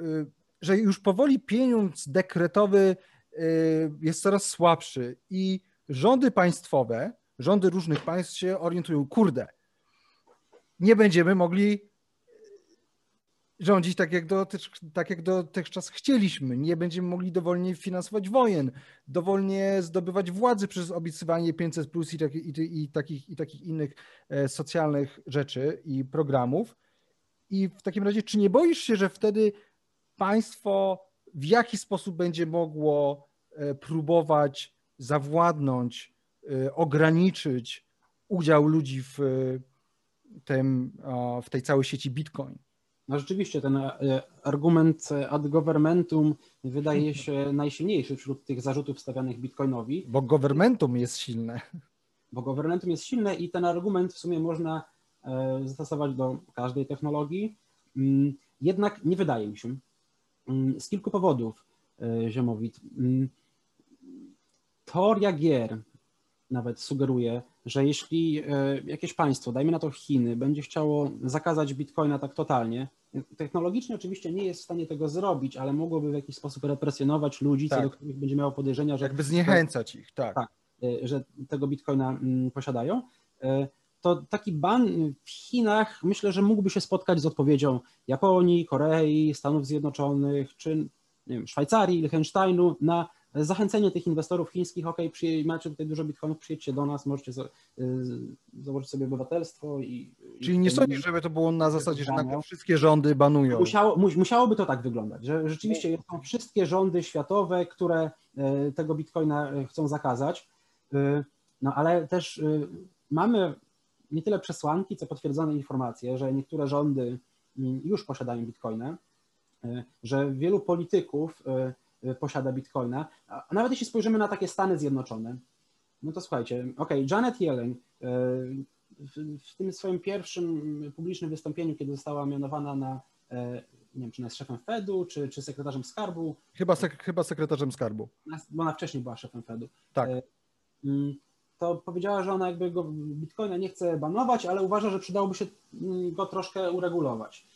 y, 0.00 0.26
że 0.62 0.78
już 0.78 1.00
powoli 1.00 1.40
pieniądz 1.40 2.08
dekretowy 2.08 2.96
y, 3.32 3.92
jest 4.00 4.22
coraz 4.22 4.44
słabszy 4.44 5.16
i 5.30 5.60
rządy 5.88 6.30
państwowe, 6.30 7.12
rządy 7.38 7.70
różnych 7.70 8.00
państw 8.00 8.36
się 8.36 8.58
orientują, 8.58 9.06
kurde, 9.06 9.46
nie 10.84 10.96
będziemy 10.96 11.34
mogli 11.34 11.80
rządzić 13.58 13.96
tak 13.96 14.12
jak, 14.12 14.26
dotycz, 14.26 14.70
tak 14.92 15.10
jak 15.10 15.22
dotychczas 15.22 15.88
chcieliśmy. 15.88 16.56
Nie 16.56 16.76
będziemy 16.76 17.08
mogli 17.08 17.32
dowolnie 17.32 17.74
finansować 17.74 18.28
wojen, 18.28 18.70
dowolnie 19.08 19.82
zdobywać 19.82 20.30
władzy 20.30 20.68
przez 20.68 20.90
obiecywanie 20.90 21.52
500 21.52 21.90
plus 21.90 22.14
i, 22.14 22.18
tak, 22.18 22.34
i, 22.34 22.82
i, 22.82 22.88
takich, 22.88 23.28
i 23.28 23.36
takich 23.36 23.62
innych 23.62 23.94
e, 24.28 24.48
socjalnych 24.48 25.20
rzeczy 25.26 25.82
i 25.84 26.04
programów. 26.04 26.76
I 27.50 27.68
w 27.68 27.82
takim 27.82 28.04
razie, 28.04 28.22
czy 28.22 28.38
nie 28.38 28.50
boisz 28.50 28.78
się, 28.78 28.96
że 28.96 29.08
wtedy 29.08 29.52
państwo 30.16 31.04
w 31.34 31.44
jaki 31.44 31.78
sposób 31.78 32.16
będzie 32.16 32.46
mogło 32.46 33.28
e, 33.52 33.74
próbować 33.74 34.74
zawładnąć, 34.98 36.14
e, 36.50 36.74
ograniczyć 36.74 37.86
udział 38.28 38.66
ludzi 38.66 39.02
w, 39.02 39.18
tym, 40.44 40.92
w 41.42 41.50
tej 41.50 41.62
całej 41.62 41.84
sieci 41.84 42.10
Bitcoin? 42.10 42.58
No 43.08 43.18
rzeczywiście 43.18 43.60
ten 43.60 43.76
e, 43.76 44.22
argument 44.42 45.08
ad 45.28 45.48
governmentum 45.48 46.34
wydaje 46.64 47.14
się 47.14 47.52
najsilniejszy 47.52 48.16
wśród 48.16 48.44
tych 48.44 48.60
zarzutów 48.60 49.00
stawianych 49.00 49.40
Bitcoinowi. 49.40 50.04
Bo 50.08 50.22
governmentum 50.22 50.96
jest 50.96 51.16
silne. 51.16 51.60
Bo 52.32 52.42
governmentum 52.42 52.90
jest 52.90 53.04
silne 53.04 53.34
i 53.34 53.50
ten 53.50 53.64
argument 53.64 54.12
w 54.12 54.18
sumie 54.18 54.40
można 54.40 54.84
e, 55.24 55.60
zastosować 55.64 56.14
do 56.14 56.38
każdej 56.54 56.86
technologii. 56.86 57.56
Mm, 57.96 58.34
jednak 58.60 59.04
nie 59.04 59.16
wydaje 59.16 59.48
mi 59.48 59.58
się. 59.58 59.76
Mm, 60.48 60.80
z 60.80 60.88
kilku 60.88 61.10
powodów, 61.10 61.64
e, 62.02 62.30
Ziemowit. 62.30 62.80
Mm, 62.98 63.28
teoria 64.84 65.32
gier 65.32 65.78
nawet 66.50 66.80
sugeruje, 66.80 67.42
że 67.66 67.84
jeśli 67.84 68.42
e, 68.48 68.80
jakieś 68.84 69.14
państwo, 69.14 69.52
dajmy 69.52 69.72
na 69.72 69.78
to 69.78 69.90
Chiny, 69.90 70.36
będzie 70.36 70.62
chciało 70.62 71.10
zakazać 71.22 71.74
bitcoina 71.74 72.18
tak 72.18 72.34
totalnie, 72.34 72.88
technologicznie 73.36 73.94
oczywiście 73.94 74.32
nie 74.32 74.44
jest 74.44 74.60
w 74.60 74.64
stanie 74.64 74.86
tego 74.86 75.08
zrobić, 75.08 75.56
ale 75.56 75.72
mogłoby 75.72 76.10
w 76.10 76.14
jakiś 76.14 76.36
sposób 76.36 76.64
represjonować 76.64 77.40
ludzi, 77.40 77.68
tak. 77.68 77.78
co 77.78 77.84
do 77.84 77.90
których 77.90 78.16
będzie 78.16 78.36
miało 78.36 78.52
podejrzenia, 78.52 78.96
że. 78.96 79.04
Jakby 79.04 79.22
zniechęcać 79.22 79.94
ich, 79.94 80.12
tak. 80.12 80.34
tak 80.34 80.48
e, 80.82 81.08
że 81.08 81.24
tego 81.48 81.66
bitcoina 81.66 82.10
mm, 82.10 82.50
posiadają. 82.50 83.02
E, 83.42 83.68
to 84.00 84.16
taki 84.16 84.52
ban 84.52 85.14
w 85.24 85.30
Chinach 85.30 86.00
myślę, 86.02 86.32
że 86.32 86.42
mógłby 86.42 86.70
się 86.70 86.80
spotkać 86.80 87.20
z 87.20 87.26
odpowiedzią 87.26 87.80
Japonii, 88.08 88.66
Korei, 88.66 89.34
Stanów 89.34 89.66
Zjednoczonych 89.66 90.56
czy 90.56 90.88
wiem, 91.26 91.46
Szwajcarii, 91.46 92.00
Liechtensteinu 92.00 92.76
na 92.80 93.08
zachęcenie 93.34 93.90
tych 93.90 94.06
inwestorów 94.06 94.50
chińskich, 94.50 94.86
ok, 94.86 94.96
macie 95.44 95.70
tutaj 95.70 95.86
dużo 95.86 96.04
bitcoinów, 96.04 96.38
przyjedźcie 96.38 96.72
do 96.72 96.86
nas, 96.86 97.06
możecie 97.06 97.32
y, 97.32 97.84
założyć 98.62 98.90
sobie 98.90 99.06
obywatelstwo 99.06 99.78
i... 99.78 100.14
Czyli 100.42 100.58
nie 100.58 100.70
sądzisz, 100.70 101.04
żeby 101.04 101.20
to 101.20 101.30
było 101.30 101.52
na 101.52 101.70
zasadzie, 101.70 102.04
że 102.04 102.12
nagle 102.12 102.42
wszystkie 102.42 102.78
rządy 102.78 103.14
banują? 103.14 103.58
Musiało, 103.58 103.96
musiałoby 103.96 104.56
to 104.56 104.66
tak 104.66 104.82
wyglądać, 104.82 105.24
że 105.24 105.48
rzeczywiście 105.48 105.98
są 106.10 106.20
wszystkie 106.20 106.66
rządy 106.66 107.02
światowe, 107.02 107.66
które 107.66 108.10
y, 108.68 108.72
tego 108.72 108.94
bitcoina 108.94 109.52
y, 109.52 109.66
chcą 109.66 109.88
zakazać, 109.88 110.48
no 111.62 111.74
ale 111.74 112.08
też 112.08 112.42
mamy 113.10 113.54
nie 114.10 114.22
tyle 114.22 114.38
przesłanki, 114.38 114.96
co 114.96 115.06
potwierdzone 115.06 115.54
informacje, 115.54 116.18
że 116.18 116.32
niektóre 116.32 116.66
rządy 116.66 117.18
mm, 117.58 117.80
już 117.84 118.04
posiadają 118.04 118.46
bitcoiny, 118.46 118.96
że 120.02 120.32
wielu 120.32 120.60
polityków 120.60 121.42
Y, 121.46 121.83
posiada 122.20 122.52
bitcoina. 122.52 123.08
A 123.28 123.54
nawet 123.54 123.72
jeśli 123.72 123.86
spojrzymy 123.86 124.18
na 124.18 124.28
takie 124.28 124.48
Stany 124.48 124.78
Zjednoczone, 124.78 125.36
no 126.02 126.12
to 126.12 126.20
słuchajcie, 126.20 126.66
ok, 126.76 126.90
Janet 127.10 127.40
Yellen 127.40 127.70
y, 127.70 127.76
w, 128.98 129.38
w 129.52 129.56
tym 129.56 129.72
swoim 129.72 130.00
pierwszym 130.00 130.92
publicznym 130.96 131.30
wystąpieniu, 131.30 131.74
kiedy 131.74 131.92
została 131.92 132.26
mianowana 132.26 132.76
na 132.76 133.00
y, 133.32 133.36
nie 133.94 134.00
wiem, 134.00 134.10
czy 134.10 134.22
ona 134.22 134.26
jest 134.26 134.36
szefem 134.36 134.58
Fedu, 134.58 135.04
czy, 135.04 135.28
czy 135.28 135.42
sekretarzem 135.42 135.84
skarbu. 135.84 136.36
Chyba, 136.54 136.76
sek 136.76 137.02
chyba 137.02 137.22
sekretarzem 137.22 137.72
skarbu. 137.72 138.08
Bo 138.50 138.62
ona 138.62 138.72
wcześniej 138.72 139.02
była 139.02 139.16
szefem 139.16 139.42
Fedu. 139.42 139.68
Tak. 139.92 140.10
Mm, 140.84 141.14
to 141.58 141.76
powiedziała, 141.76 142.22
że 142.22 142.32
ona 142.32 142.48
jakby 142.48 142.70
go 142.70 142.84
Bitcoina 142.94 143.56
nie 143.56 143.68
chce 143.68 143.96
banować, 143.96 144.46
ale 144.46 144.62
uważa, 144.62 144.90
że 144.90 144.98
przydałoby 144.98 145.34
się 145.34 145.46
mm, 145.80 146.12
go 146.12 146.26
troszkę 146.26 146.72
uregulować 146.72 147.46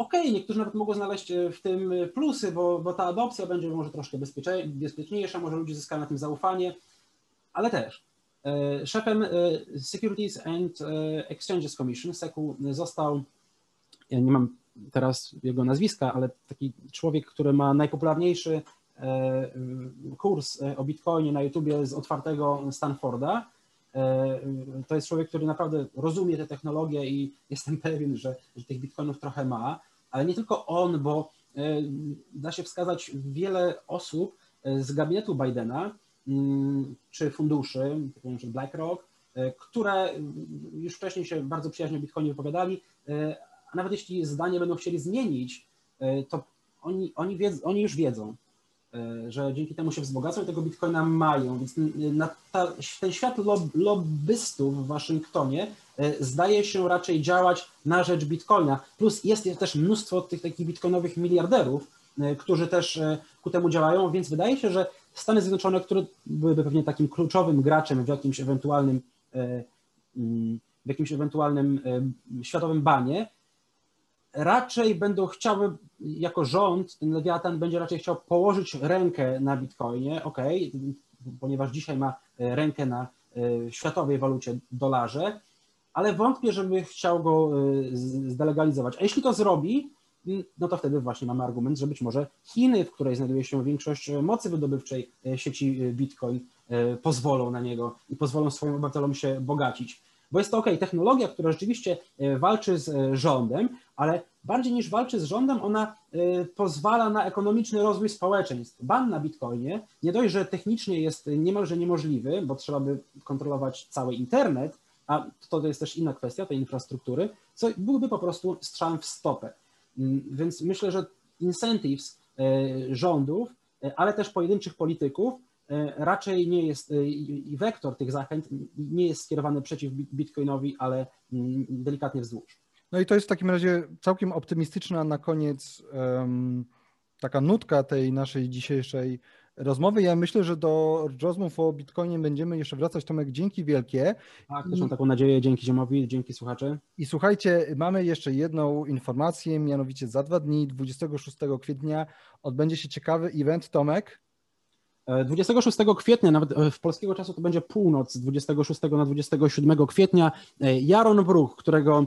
okej, 0.00 0.20
okay, 0.20 0.32
niektórzy 0.32 0.58
nawet 0.58 0.74
mogą 0.74 0.94
znaleźć 0.94 1.30
e, 1.30 1.50
w 1.50 1.62
tym 1.62 1.92
e, 1.92 2.06
plusy, 2.06 2.52
bo, 2.52 2.78
bo 2.78 2.92
ta 2.92 3.04
adopcja 3.04 3.46
będzie 3.46 3.68
może 3.68 3.90
troszkę 3.90 4.18
bezpieczniejsza, 4.66 5.38
może 5.38 5.56
ludzie 5.56 5.74
zyskają 5.74 6.00
na 6.00 6.06
tym 6.06 6.18
zaufanie, 6.18 6.74
ale 7.52 7.70
też 7.70 8.04
e, 8.44 8.86
szefem 8.86 9.24
Securities 9.78 10.46
and 10.46 10.78
Exchanges 11.28 11.76
Commission, 11.76 12.14
SECU, 12.14 12.56
został, 12.70 13.22
ja 14.10 14.20
nie 14.20 14.32
mam 14.32 14.56
teraz 14.92 15.34
jego 15.42 15.64
nazwiska, 15.64 16.12
ale 16.12 16.30
taki 16.48 16.72
człowiek, 16.92 17.26
który 17.26 17.52
ma 17.52 17.74
najpopularniejszy 17.74 18.62
kurs 20.18 20.62
o 20.76 20.84
Bitcoinie 20.84 21.32
na 21.32 21.42
YouTubie 21.42 21.86
z 21.86 21.92
otwartego 21.92 22.62
Stanforda. 22.70 23.50
To 24.88 24.94
jest 24.94 25.08
człowiek, 25.08 25.28
który 25.28 25.46
naprawdę 25.46 25.86
rozumie 25.96 26.36
te 26.36 26.46
technologie 26.46 27.06
i 27.06 27.34
jestem 27.50 27.76
pewien, 27.76 28.16
że, 28.16 28.36
że 28.56 28.64
tych 28.64 28.80
bitcoinów 28.80 29.20
trochę 29.20 29.44
ma 29.44 29.80
ale 30.10 30.24
nie 30.24 30.34
tylko 30.34 30.66
on, 30.66 31.02
bo 31.02 31.30
e, 31.56 31.62
da 32.32 32.52
się 32.52 32.62
wskazać 32.62 33.10
wiele 33.14 33.86
osób 33.86 34.36
e, 34.62 34.82
z 34.82 34.92
gabinetu 34.92 35.34
Bidena 35.34 35.94
mm, 36.28 36.96
czy 37.10 37.30
funduszy, 37.30 37.96
jak 38.24 38.52
BlackRock, 38.52 39.04
e, 39.34 39.52
które 39.52 40.14
już 40.72 40.96
wcześniej 40.96 41.24
się 41.24 41.42
bardzo 41.42 41.70
przyjaźnie 41.70 41.98
o 41.98 42.00
Bitcoinie 42.00 42.30
wypowiadali, 42.30 42.80
a 43.72 43.76
nawet 43.76 43.92
jeśli 43.92 44.24
zdanie 44.24 44.60
będą 44.60 44.74
chcieli 44.74 44.98
zmienić, 44.98 45.66
to 46.28 46.44
oni, 46.82 47.12
oni, 47.14 47.36
wiedzą, 47.36 47.62
oni 47.62 47.82
już 47.82 47.96
wiedzą, 47.96 48.36
że 49.28 49.54
dzięki 49.54 49.74
temu 49.74 49.92
się 49.92 50.00
wzbogacą 50.00 50.42
i 50.42 50.46
tego 50.46 50.62
bitcoina 50.62 51.04
mają. 51.04 51.58
Więc 51.58 51.74
ta, 52.52 52.72
ten 53.00 53.12
świat 53.12 53.38
lob, 53.38 53.60
lobbystów 53.74 54.84
w 54.84 54.86
Waszyngtonie 54.86 55.66
e, 55.98 56.24
zdaje 56.24 56.64
się 56.64 56.88
raczej 56.88 57.22
działać 57.22 57.68
na 57.86 58.04
rzecz 58.04 58.24
bitcoina. 58.24 58.80
Plus 58.98 59.24
jest 59.24 59.48
też 59.58 59.74
mnóstwo 59.74 60.20
tych 60.20 60.40
takich 60.42 60.66
bitcoinowych 60.66 61.16
miliarderów, 61.16 61.90
e, 62.20 62.36
którzy 62.36 62.66
też 62.66 63.00
ku 63.42 63.50
temu 63.50 63.70
działają, 63.70 64.10
więc 64.10 64.28
wydaje 64.28 64.56
się, 64.56 64.70
że 64.70 64.86
Stany 65.14 65.40
Zjednoczone, 65.40 65.80
które 65.80 66.04
byłyby 66.26 66.64
pewnie 66.64 66.82
takim 66.82 67.08
kluczowym 67.08 67.62
graczem 67.62 68.04
w 68.04 68.08
jakimś 68.08 68.40
ewentualnym 68.40 69.02
mm, 70.16 70.60
w 70.84 70.88
jakimś 70.88 71.12
ewentualnym 71.12 71.80
światowym 72.42 72.82
banie, 72.82 73.28
raczej 74.32 74.94
będą 74.94 75.26
chciały, 75.26 75.76
jako 76.00 76.44
rząd, 76.44 76.98
ten 76.98 77.10
Lewiatan 77.10 77.58
będzie 77.58 77.78
raczej 77.78 77.98
chciał 77.98 78.16
położyć 78.16 78.74
rękę 78.74 79.40
na 79.40 79.56
Bitcoinie, 79.56 80.24
ok, 80.24 80.38
ponieważ 81.40 81.70
dzisiaj 81.70 81.96
ma 81.96 82.14
rękę 82.38 82.86
na 82.86 83.08
światowej 83.70 84.18
walucie 84.18 84.58
dolarze, 84.72 85.40
ale 85.92 86.12
wątpię, 86.12 86.52
żeby 86.52 86.82
chciał 86.82 87.22
go 87.22 87.50
zdelegalizować. 88.26 88.96
A 88.98 89.02
jeśli 89.02 89.22
to 89.22 89.32
zrobi, 89.32 89.90
no 90.58 90.68
to 90.68 90.76
wtedy 90.76 91.00
właśnie 91.00 91.26
mamy 91.26 91.44
argument, 91.44 91.78
że 91.78 91.86
być 91.86 92.00
może 92.00 92.26
Chiny, 92.44 92.84
w 92.84 92.92
której 92.92 93.16
znajduje 93.16 93.44
się 93.44 93.64
większość 93.64 94.10
mocy 94.22 94.50
wydobywczej 94.50 95.10
sieci 95.36 95.80
Bitcoin, 95.92 96.40
pozwolą 97.02 97.50
na 97.50 97.60
niego 97.60 97.98
i 98.08 98.16
pozwolą 98.16 98.50
swoim 98.50 98.72
obywatelom 98.72 99.14
się 99.14 99.40
bogacić. 99.40 100.02
Bo 100.32 100.38
jest 100.38 100.50
to 100.50 100.58
ok, 100.58 100.66
technologia, 100.80 101.28
która 101.28 101.52
rzeczywiście 101.52 101.96
e, 102.18 102.38
walczy 102.38 102.78
z 102.78 102.88
e, 102.88 103.16
rządem, 103.16 103.68
ale 103.96 104.22
bardziej 104.44 104.72
niż 104.72 104.90
walczy 104.90 105.20
z 105.20 105.24
rządem, 105.24 105.62
ona 105.62 105.96
e, 106.12 106.44
pozwala 106.44 107.10
na 107.10 107.24
ekonomiczny 107.24 107.82
rozwój 107.82 108.08
społeczeństw. 108.08 108.84
Ban 108.84 109.10
na 109.10 109.20
Bitcoinie 109.20 109.86
nie 110.02 110.12
dość, 110.12 110.32
że 110.32 110.44
technicznie 110.44 111.00
jest 111.00 111.26
niemalże 111.26 111.76
niemożliwy, 111.76 112.42
bo 112.42 112.54
trzeba 112.54 112.80
by 112.80 112.98
kontrolować 113.24 113.86
cały 113.90 114.14
internet, 114.14 114.78
a 115.06 115.26
to 115.48 115.66
jest 115.66 115.80
też 115.80 115.96
inna 115.96 116.14
kwestia 116.14 116.46
tej 116.46 116.58
infrastruktury, 116.58 117.28
co 117.54 117.68
byłby 117.76 118.08
po 118.08 118.18
prostu 118.18 118.56
strzałem 118.60 118.98
w 118.98 119.04
stopę. 119.04 119.52
Mm, 119.98 120.24
więc 120.30 120.62
myślę, 120.62 120.92
że 120.92 121.06
incentives 121.40 122.20
rządów, 122.90 123.48
ale 123.96 124.12
też 124.12 124.30
pojedynczych 124.30 124.74
polityków 124.74 125.34
raczej 125.96 126.48
nie 126.48 126.66
jest 126.66 126.90
e, 126.90 127.04
i 127.04 127.56
wektor 127.56 127.96
tych 127.96 128.12
zachęt 128.12 128.48
nie 128.76 129.06
jest 129.06 129.22
skierowany 129.22 129.62
przeciw 129.62 129.92
Bitcoinowi, 129.92 130.76
ale 130.78 131.06
mm, 131.32 131.66
delikatnie 131.68 132.20
wzdłuż. 132.20 132.60
No 132.92 133.00
i 133.00 133.06
to 133.06 133.14
jest 133.14 133.26
w 133.26 133.28
takim 133.28 133.50
razie 133.50 133.82
całkiem 134.00 134.32
optymistyczna 134.32 135.04
na 135.04 135.18
koniec 135.18 135.82
um, 135.92 136.64
taka 137.20 137.40
nutka 137.40 137.82
tej 137.82 138.12
naszej 138.12 138.48
dzisiejszej 138.48 139.20
rozmowy. 139.56 140.02
Ja 140.02 140.16
myślę, 140.16 140.44
że 140.44 140.56
do 140.56 141.06
rozmów 141.22 141.60
o 141.60 141.72
Bitcoinie 141.72 142.18
będziemy 142.18 142.58
jeszcze 142.58 142.76
wracać. 142.76 143.04
Tomek, 143.04 143.30
dzięki 143.30 143.64
wielkie. 143.64 144.14
Tak, 144.48 144.70
też 144.70 144.80
mam 144.80 144.88
taką 144.88 145.06
nadzieję. 145.06 145.40
Dzięki 145.40 145.66
Ziemowi, 145.66 146.08
dzięki 146.08 146.32
słuchacze. 146.32 146.78
I 146.98 147.06
słuchajcie, 147.06 147.74
mamy 147.76 148.04
jeszcze 148.04 148.32
jedną 148.32 148.84
informację, 148.86 149.58
mianowicie 149.58 150.08
za 150.08 150.22
dwa 150.22 150.40
dni, 150.40 150.66
26 150.66 151.36
kwietnia 151.60 152.06
odbędzie 152.42 152.76
się 152.76 152.88
ciekawy 152.88 153.30
event. 153.34 153.68
Tomek? 153.68 154.20
26 155.24 155.78
kwietnia, 155.98 156.30
nawet 156.30 156.52
e, 156.52 156.70
w 156.70 156.80
polskiego 156.80 157.14
czasu 157.14 157.34
to 157.34 157.40
będzie 157.40 157.60
północ, 157.60 158.16
26 158.16 158.80
na 158.82 159.04
27 159.04 159.86
kwietnia, 159.86 160.32
e, 160.60 160.80
Jaron 160.80 161.24
Bruch, 161.24 161.56
którego 161.56 162.00
E, 162.00 162.06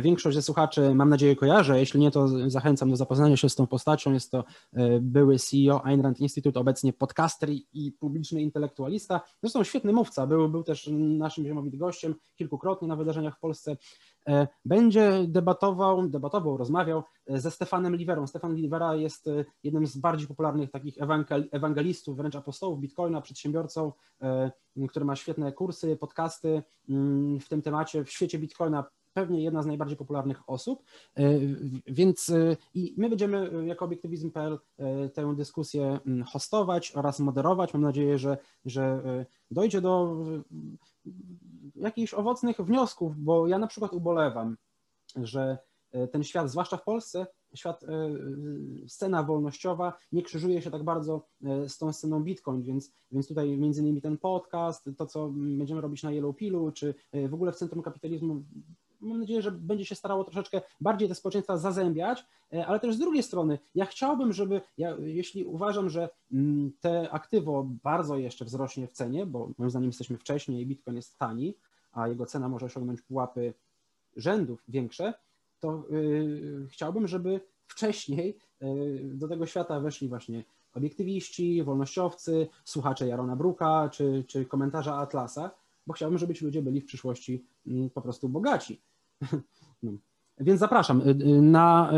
większość 0.00 0.36
ze 0.36 0.42
słuchaczy, 0.42 0.94
mam 0.94 1.08
nadzieję, 1.08 1.36
kojarzy. 1.36 1.78
Jeśli 1.78 2.00
nie, 2.00 2.10
to 2.10 2.50
zachęcam 2.50 2.90
do 2.90 2.96
zapoznania 2.96 3.36
się 3.36 3.48
z 3.48 3.54
tą 3.54 3.66
postacią. 3.66 4.12
Jest 4.12 4.30
to 4.30 4.44
e, 4.72 5.00
były 5.00 5.38
CEO 5.38 5.84
Ayn 5.84 6.00
Rand 6.00 6.20
Institute, 6.20 6.60
obecnie 6.60 6.92
podcaster 6.92 7.48
i 7.72 7.92
publiczny 7.92 8.42
intelektualista. 8.42 9.20
Zresztą 9.42 9.64
świetny 9.64 9.92
mówca. 9.92 10.26
Był, 10.26 10.48
był 10.48 10.62
też 10.62 10.90
naszym 10.92 11.44
ziemowit 11.44 11.76
gościem 11.76 12.14
kilkukrotnie 12.36 12.88
na 12.88 12.96
wydarzeniach 12.96 13.36
w 13.36 13.40
Polsce. 13.40 13.76
E, 14.26 14.48
będzie 14.64 15.24
debatował, 15.28 16.08
debatował, 16.08 16.56
rozmawiał 16.56 17.02
ze 17.26 17.50
Stefanem 17.50 17.96
Liverą. 17.96 18.26
Stefan 18.26 18.54
Livera 18.54 18.94
jest 18.94 19.30
jednym 19.62 19.86
z 19.86 19.96
bardziej 19.96 20.28
popularnych 20.28 20.70
takich 20.70 20.94
ewangelistów, 21.52 22.16
wręcz 22.16 22.36
apostołów 22.36 22.80
Bitcoina, 22.80 23.20
przedsiębiorcą, 23.20 23.92
który 24.88 25.04
ma 25.04 25.16
świetne 25.16 25.52
kursy, 25.52 25.96
podcasty 25.96 26.62
mm, 26.88 27.40
w 27.40 27.48
tym 27.48 27.62
temacie. 27.62 28.04
W 28.04 28.10
świecie 28.10 28.38
Bitcoina 28.38 28.84
pewnie 29.18 29.42
jedna 29.42 29.62
z 29.62 29.66
najbardziej 29.66 29.96
popularnych 29.96 30.50
osób, 30.50 30.84
e, 31.16 31.22
więc 31.86 32.30
e, 32.30 32.56
i 32.74 32.94
my 32.96 33.08
będziemy 33.08 33.50
e, 33.50 33.66
jako 33.66 33.84
obiektywizm.pl 33.84 34.58
tę 35.14 35.34
dyskusję 35.36 35.98
mm, 36.06 36.22
hostować 36.24 36.92
oraz 36.96 37.20
moderować. 37.20 37.74
Mam 37.74 37.82
nadzieję, 37.82 38.18
że, 38.18 38.38
że 38.64 39.02
dojdzie 39.50 39.80
do 39.80 40.16
jakichś 41.74 42.14
owocnych 42.14 42.56
wniosków, 42.56 43.16
bo 43.18 43.46
ja 43.48 43.58
na 43.58 43.66
przykład 43.66 43.92
ubolewam, 43.92 44.56
że 45.16 45.58
ten 46.12 46.24
świat, 46.24 46.50
zwłaszcza 46.50 46.76
w 46.76 46.84
Polsce, 46.84 47.26
świat, 47.54 47.84
scena 48.86 49.22
wolnościowa 49.22 49.92
nie 50.12 50.22
krzyżuje 50.22 50.62
się 50.62 50.70
tak 50.70 50.84
bardzo 50.84 51.26
z 51.68 51.78
tą 51.78 51.92
sceną 51.92 52.22
Bitcoin, 52.22 52.62
więc, 52.62 52.92
więc 53.12 53.28
tutaj 53.28 53.58
między 53.58 53.80
innymi 53.80 54.02
ten 54.02 54.18
podcast, 54.18 54.90
to 54.96 55.06
co 55.06 55.28
będziemy 55.32 55.80
robić 55.80 56.02
na 56.02 56.12
Yellow 56.12 56.36
Pillu, 56.36 56.72
czy 56.72 56.94
w 57.28 57.34
ogóle 57.34 57.52
w 57.52 57.56
Centrum 57.56 57.82
Kapitalizmu 57.82 58.42
mam 59.00 59.20
nadzieję, 59.20 59.42
że 59.42 59.50
będzie 59.50 59.84
się 59.84 59.94
starało 59.94 60.24
troszeczkę 60.24 60.60
bardziej 60.80 61.08
te 61.08 61.14
społeczeństwa 61.14 61.56
zazębiać, 61.56 62.24
e, 62.52 62.66
ale 62.66 62.80
też 62.80 62.94
z 62.94 62.98
drugiej 62.98 63.22
strony, 63.22 63.58
ja 63.74 63.86
chciałbym, 63.86 64.32
żeby, 64.32 64.60
ja, 64.78 64.96
jeśli 65.00 65.44
uważam, 65.44 65.90
że 65.90 66.08
mm, 66.32 66.72
te 66.80 67.10
aktywo 67.10 67.66
bardzo 67.84 68.16
jeszcze 68.16 68.44
wzrośnie 68.44 68.86
w 68.86 68.92
cenie, 68.92 69.26
bo 69.26 69.50
moim 69.58 69.70
zdaniem 69.70 69.88
jesteśmy 69.88 70.18
wcześniej, 70.18 70.66
Bitcoin 70.66 70.96
jest 70.96 71.18
tani, 71.18 71.54
a 71.92 72.08
jego 72.08 72.26
cena 72.26 72.48
może 72.48 72.66
osiągnąć 72.66 73.02
pułapy 73.02 73.54
rzędów 74.16 74.62
większe, 74.68 75.14
to 75.60 75.84
yy, 75.90 76.66
chciałbym, 76.70 77.06
żeby 77.06 77.40
wcześniej 77.66 78.38
yy, 78.60 79.00
do 79.14 79.28
tego 79.28 79.46
świata 79.46 79.80
weszli 79.80 80.08
właśnie 80.08 80.44
obiektywiści, 80.74 81.62
wolnościowcy, 81.62 82.48
słuchacze 82.64 83.06
Jarona 83.06 83.36
Bruka 83.36 83.88
czy, 83.92 84.24
czy 84.26 84.44
komentarza 84.44 84.96
Atlasa, 84.96 85.50
bo 85.88 85.94
chciałbym, 85.94 86.18
żeby 86.18 86.34
ci 86.34 86.44
ludzie 86.44 86.62
byli 86.62 86.80
w 86.80 86.84
przyszłości 86.84 87.44
mm, 87.66 87.90
po 87.90 88.02
prostu 88.02 88.28
bogaci. 88.28 88.82
No. 89.82 89.92
Więc 90.40 90.60
zapraszam. 90.60 91.00
Y, 91.00 91.10
y, 91.10 91.42
na, 91.42 91.92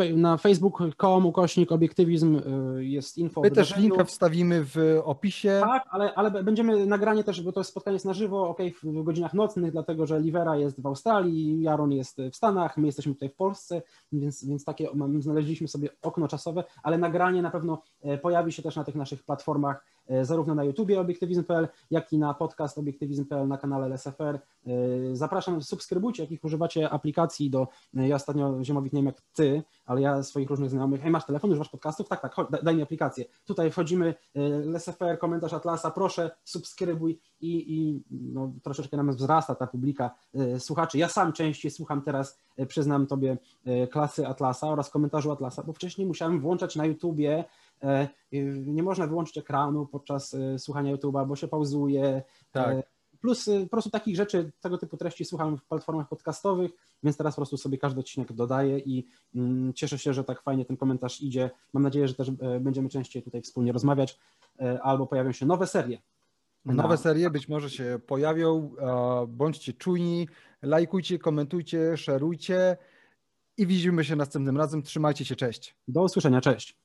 y, 0.00 0.16
na 0.16 0.36
facebook.com 0.36 1.26
ukośnik 1.26 1.72
obiektywizm 1.72 2.40
jest 2.78 3.18
info. 3.18 3.40
My 3.40 3.50
też 3.50 3.76
linka 3.76 4.04
wstawimy 4.04 4.64
w 4.64 5.00
opisie. 5.04 5.60
Tak, 5.62 5.84
ale, 5.90 6.14
ale 6.14 6.42
będziemy 6.42 6.86
nagranie 6.86 7.24
też, 7.24 7.42
bo 7.42 7.52
to 7.52 7.64
spotkanie 7.64 7.94
jest 7.94 8.06
na 8.06 8.14
żywo, 8.14 8.48
ok, 8.48 8.58
w 8.82 9.02
godzinach 9.02 9.34
nocnych, 9.34 9.72
dlatego 9.72 10.06
że 10.06 10.20
Livera 10.20 10.56
jest 10.56 10.82
w 10.82 10.86
Australii, 10.86 11.62
Jaron 11.62 11.92
jest 11.92 12.18
w 12.32 12.36
Stanach, 12.36 12.76
my 12.76 12.86
jesteśmy 12.86 13.14
tutaj 13.14 13.28
w 13.28 13.34
Polsce, 13.34 13.82
więc, 14.12 14.44
więc 14.44 14.64
takie 14.64 14.88
znaleźliśmy 15.18 15.68
sobie 15.68 15.88
okno 16.02 16.28
czasowe, 16.28 16.64
ale 16.82 16.98
nagranie 16.98 17.42
na 17.42 17.50
pewno 17.50 17.82
e, 18.02 18.18
pojawi 18.18 18.52
się 18.52 18.62
też 18.62 18.76
na 18.76 18.84
tych 18.84 18.94
naszych 18.94 19.24
platformach 19.24 19.84
zarówno 20.22 20.54
na 20.54 20.64
YouTubie 20.64 21.00
obiektywizm.pl, 21.00 21.68
jak 21.90 22.12
i 22.12 22.18
na 22.18 22.34
podcast 22.34 22.78
obiektywizm.pl 22.78 23.48
na 23.48 23.58
kanale 23.58 23.86
LSFR. 23.86 24.38
E, 24.66 24.70
zapraszam, 25.12 25.62
subskrybujcie, 25.62 26.22
jakich 26.22 26.44
używacie 26.44 26.90
aplikacji 26.90 27.50
do, 27.50 27.68
e, 27.96 28.08
ja 28.08 28.16
ostatnio 28.16 28.64
Ziemowit 28.64 28.92
nie 28.92 28.98
wiem 28.98 29.06
jak 29.06 29.20
ty, 29.34 29.62
ale 29.86 30.00
ja 30.00 30.22
swoich 30.22 30.50
różnych 30.50 30.70
znajomych, 30.70 31.00
hej 31.02 31.10
masz 31.10 31.26
telefon, 31.26 31.50
używasz 31.50 31.68
podcastów? 31.68 32.08
Tak, 32.08 32.20
tak, 32.20 32.34
chodź, 32.34 32.48
daj 32.62 32.76
mi 32.76 32.82
aplikację. 32.82 33.24
Tutaj 33.44 33.70
wchodzimy, 33.70 34.14
LSFR, 34.66 35.18
komentarz 35.18 35.52
Atlasa, 35.52 35.90
proszę, 35.90 36.30
subskrybuj 36.44 37.20
i, 37.40 37.74
i 37.78 38.02
no, 38.10 38.52
troszeczkę 38.62 38.96
nam 38.96 39.12
wzrasta 39.12 39.54
ta 39.54 39.66
publika 39.66 40.14
słuchaczy. 40.58 40.98
Ja 40.98 41.08
sam 41.08 41.32
częściej 41.32 41.70
słucham 41.70 42.02
teraz, 42.02 42.38
przyznam 42.68 43.06
tobie, 43.06 43.38
klasy 43.90 44.26
Atlasa 44.26 44.68
oraz 44.68 44.90
komentarzu 44.90 45.32
Atlasa, 45.32 45.62
bo 45.62 45.72
wcześniej 45.72 46.06
musiałem 46.06 46.40
włączać 46.40 46.76
na 46.76 46.86
YouTubie 46.86 47.26
E, 47.26 47.44
nie 48.66 48.82
można 48.82 49.06
wyłączyć 49.06 49.38
ekranu 49.38 49.86
podczas 49.86 50.34
e, 50.34 50.58
słuchania 50.58 50.96
YouTube'a, 50.96 51.26
bo 51.26 51.36
się 51.36 51.48
pauzuje. 51.48 52.22
Tak. 52.52 52.68
E, 52.68 52.82
plus 53.20 53.50
po 53.62 53.68
prostu 53.68 53.90
takich 53.90 54.16
rzeczy, 54.16 54.52
tego 54.60 54.78
typu 54.78 54.96
treści 54.96 55.24
słucham 55.24 55.56
w 55.58 55.64
platformach 55.64 56.08
podcastowych, 56.08 56.70
więc 57.02 57.16
teraz 57.16 57.34
po 57.34 57.38
prostu 57.38 57.56
sobie 57.56 57.78
każdy 57.78 58.00
odcinek 58.00 58.32
dodaję 58.32 58.78
i 58.78 59.06
mm, 59.34 59.72
cieszę 59.74 59.98
się, 59.98 60.14
że 60.14 60.24
tak 60.24 60.42
fajnie 60.42 60.64
ten 60.64 60.76
komentarz 60.76 61.20
idzie. 61.20 61.50
Mam 61.72 61.82
nadzieję, 61.82 62.08
że 62.08 62.14
też 62.14 62.30
będziemy 62.60 62.88
częściej 62.88 63.22
tutaj 63.22 63.42
wspólnie 63.42 63.72
rozmawiać, 63.72 64.18
albo 64.82 65.06
pojawią 65.06 65.32
się 65.32 65.46
nowe 65.46 65.66
serie. 65.66 65.98
Nowe 66.64 66.96
serie 66.96 67.30
być 67.30 67.48
może 67.48 67.70
się 67.70 67.98
pojawią. 68.06 68.70
Bądźcie 69.28 69.72
czujni, 69.72 70.28
lajkujcie, 70.62 71.18
komentujcie, 71.18 71.96
szerujcie 71.96 72.76
i 73.56 73.66
widzimy 73.66 74.04
się 74.04 74.16
następnym 74.16 74.56
razem. 74.56 74.82
Trzymajcie 74.82 75.24
się, 75.24 75.36
cześć. 75.36 75.76
Do 75.88 76.02
usłyszenia, 76.02 76.40
cześć. 76.40 76.76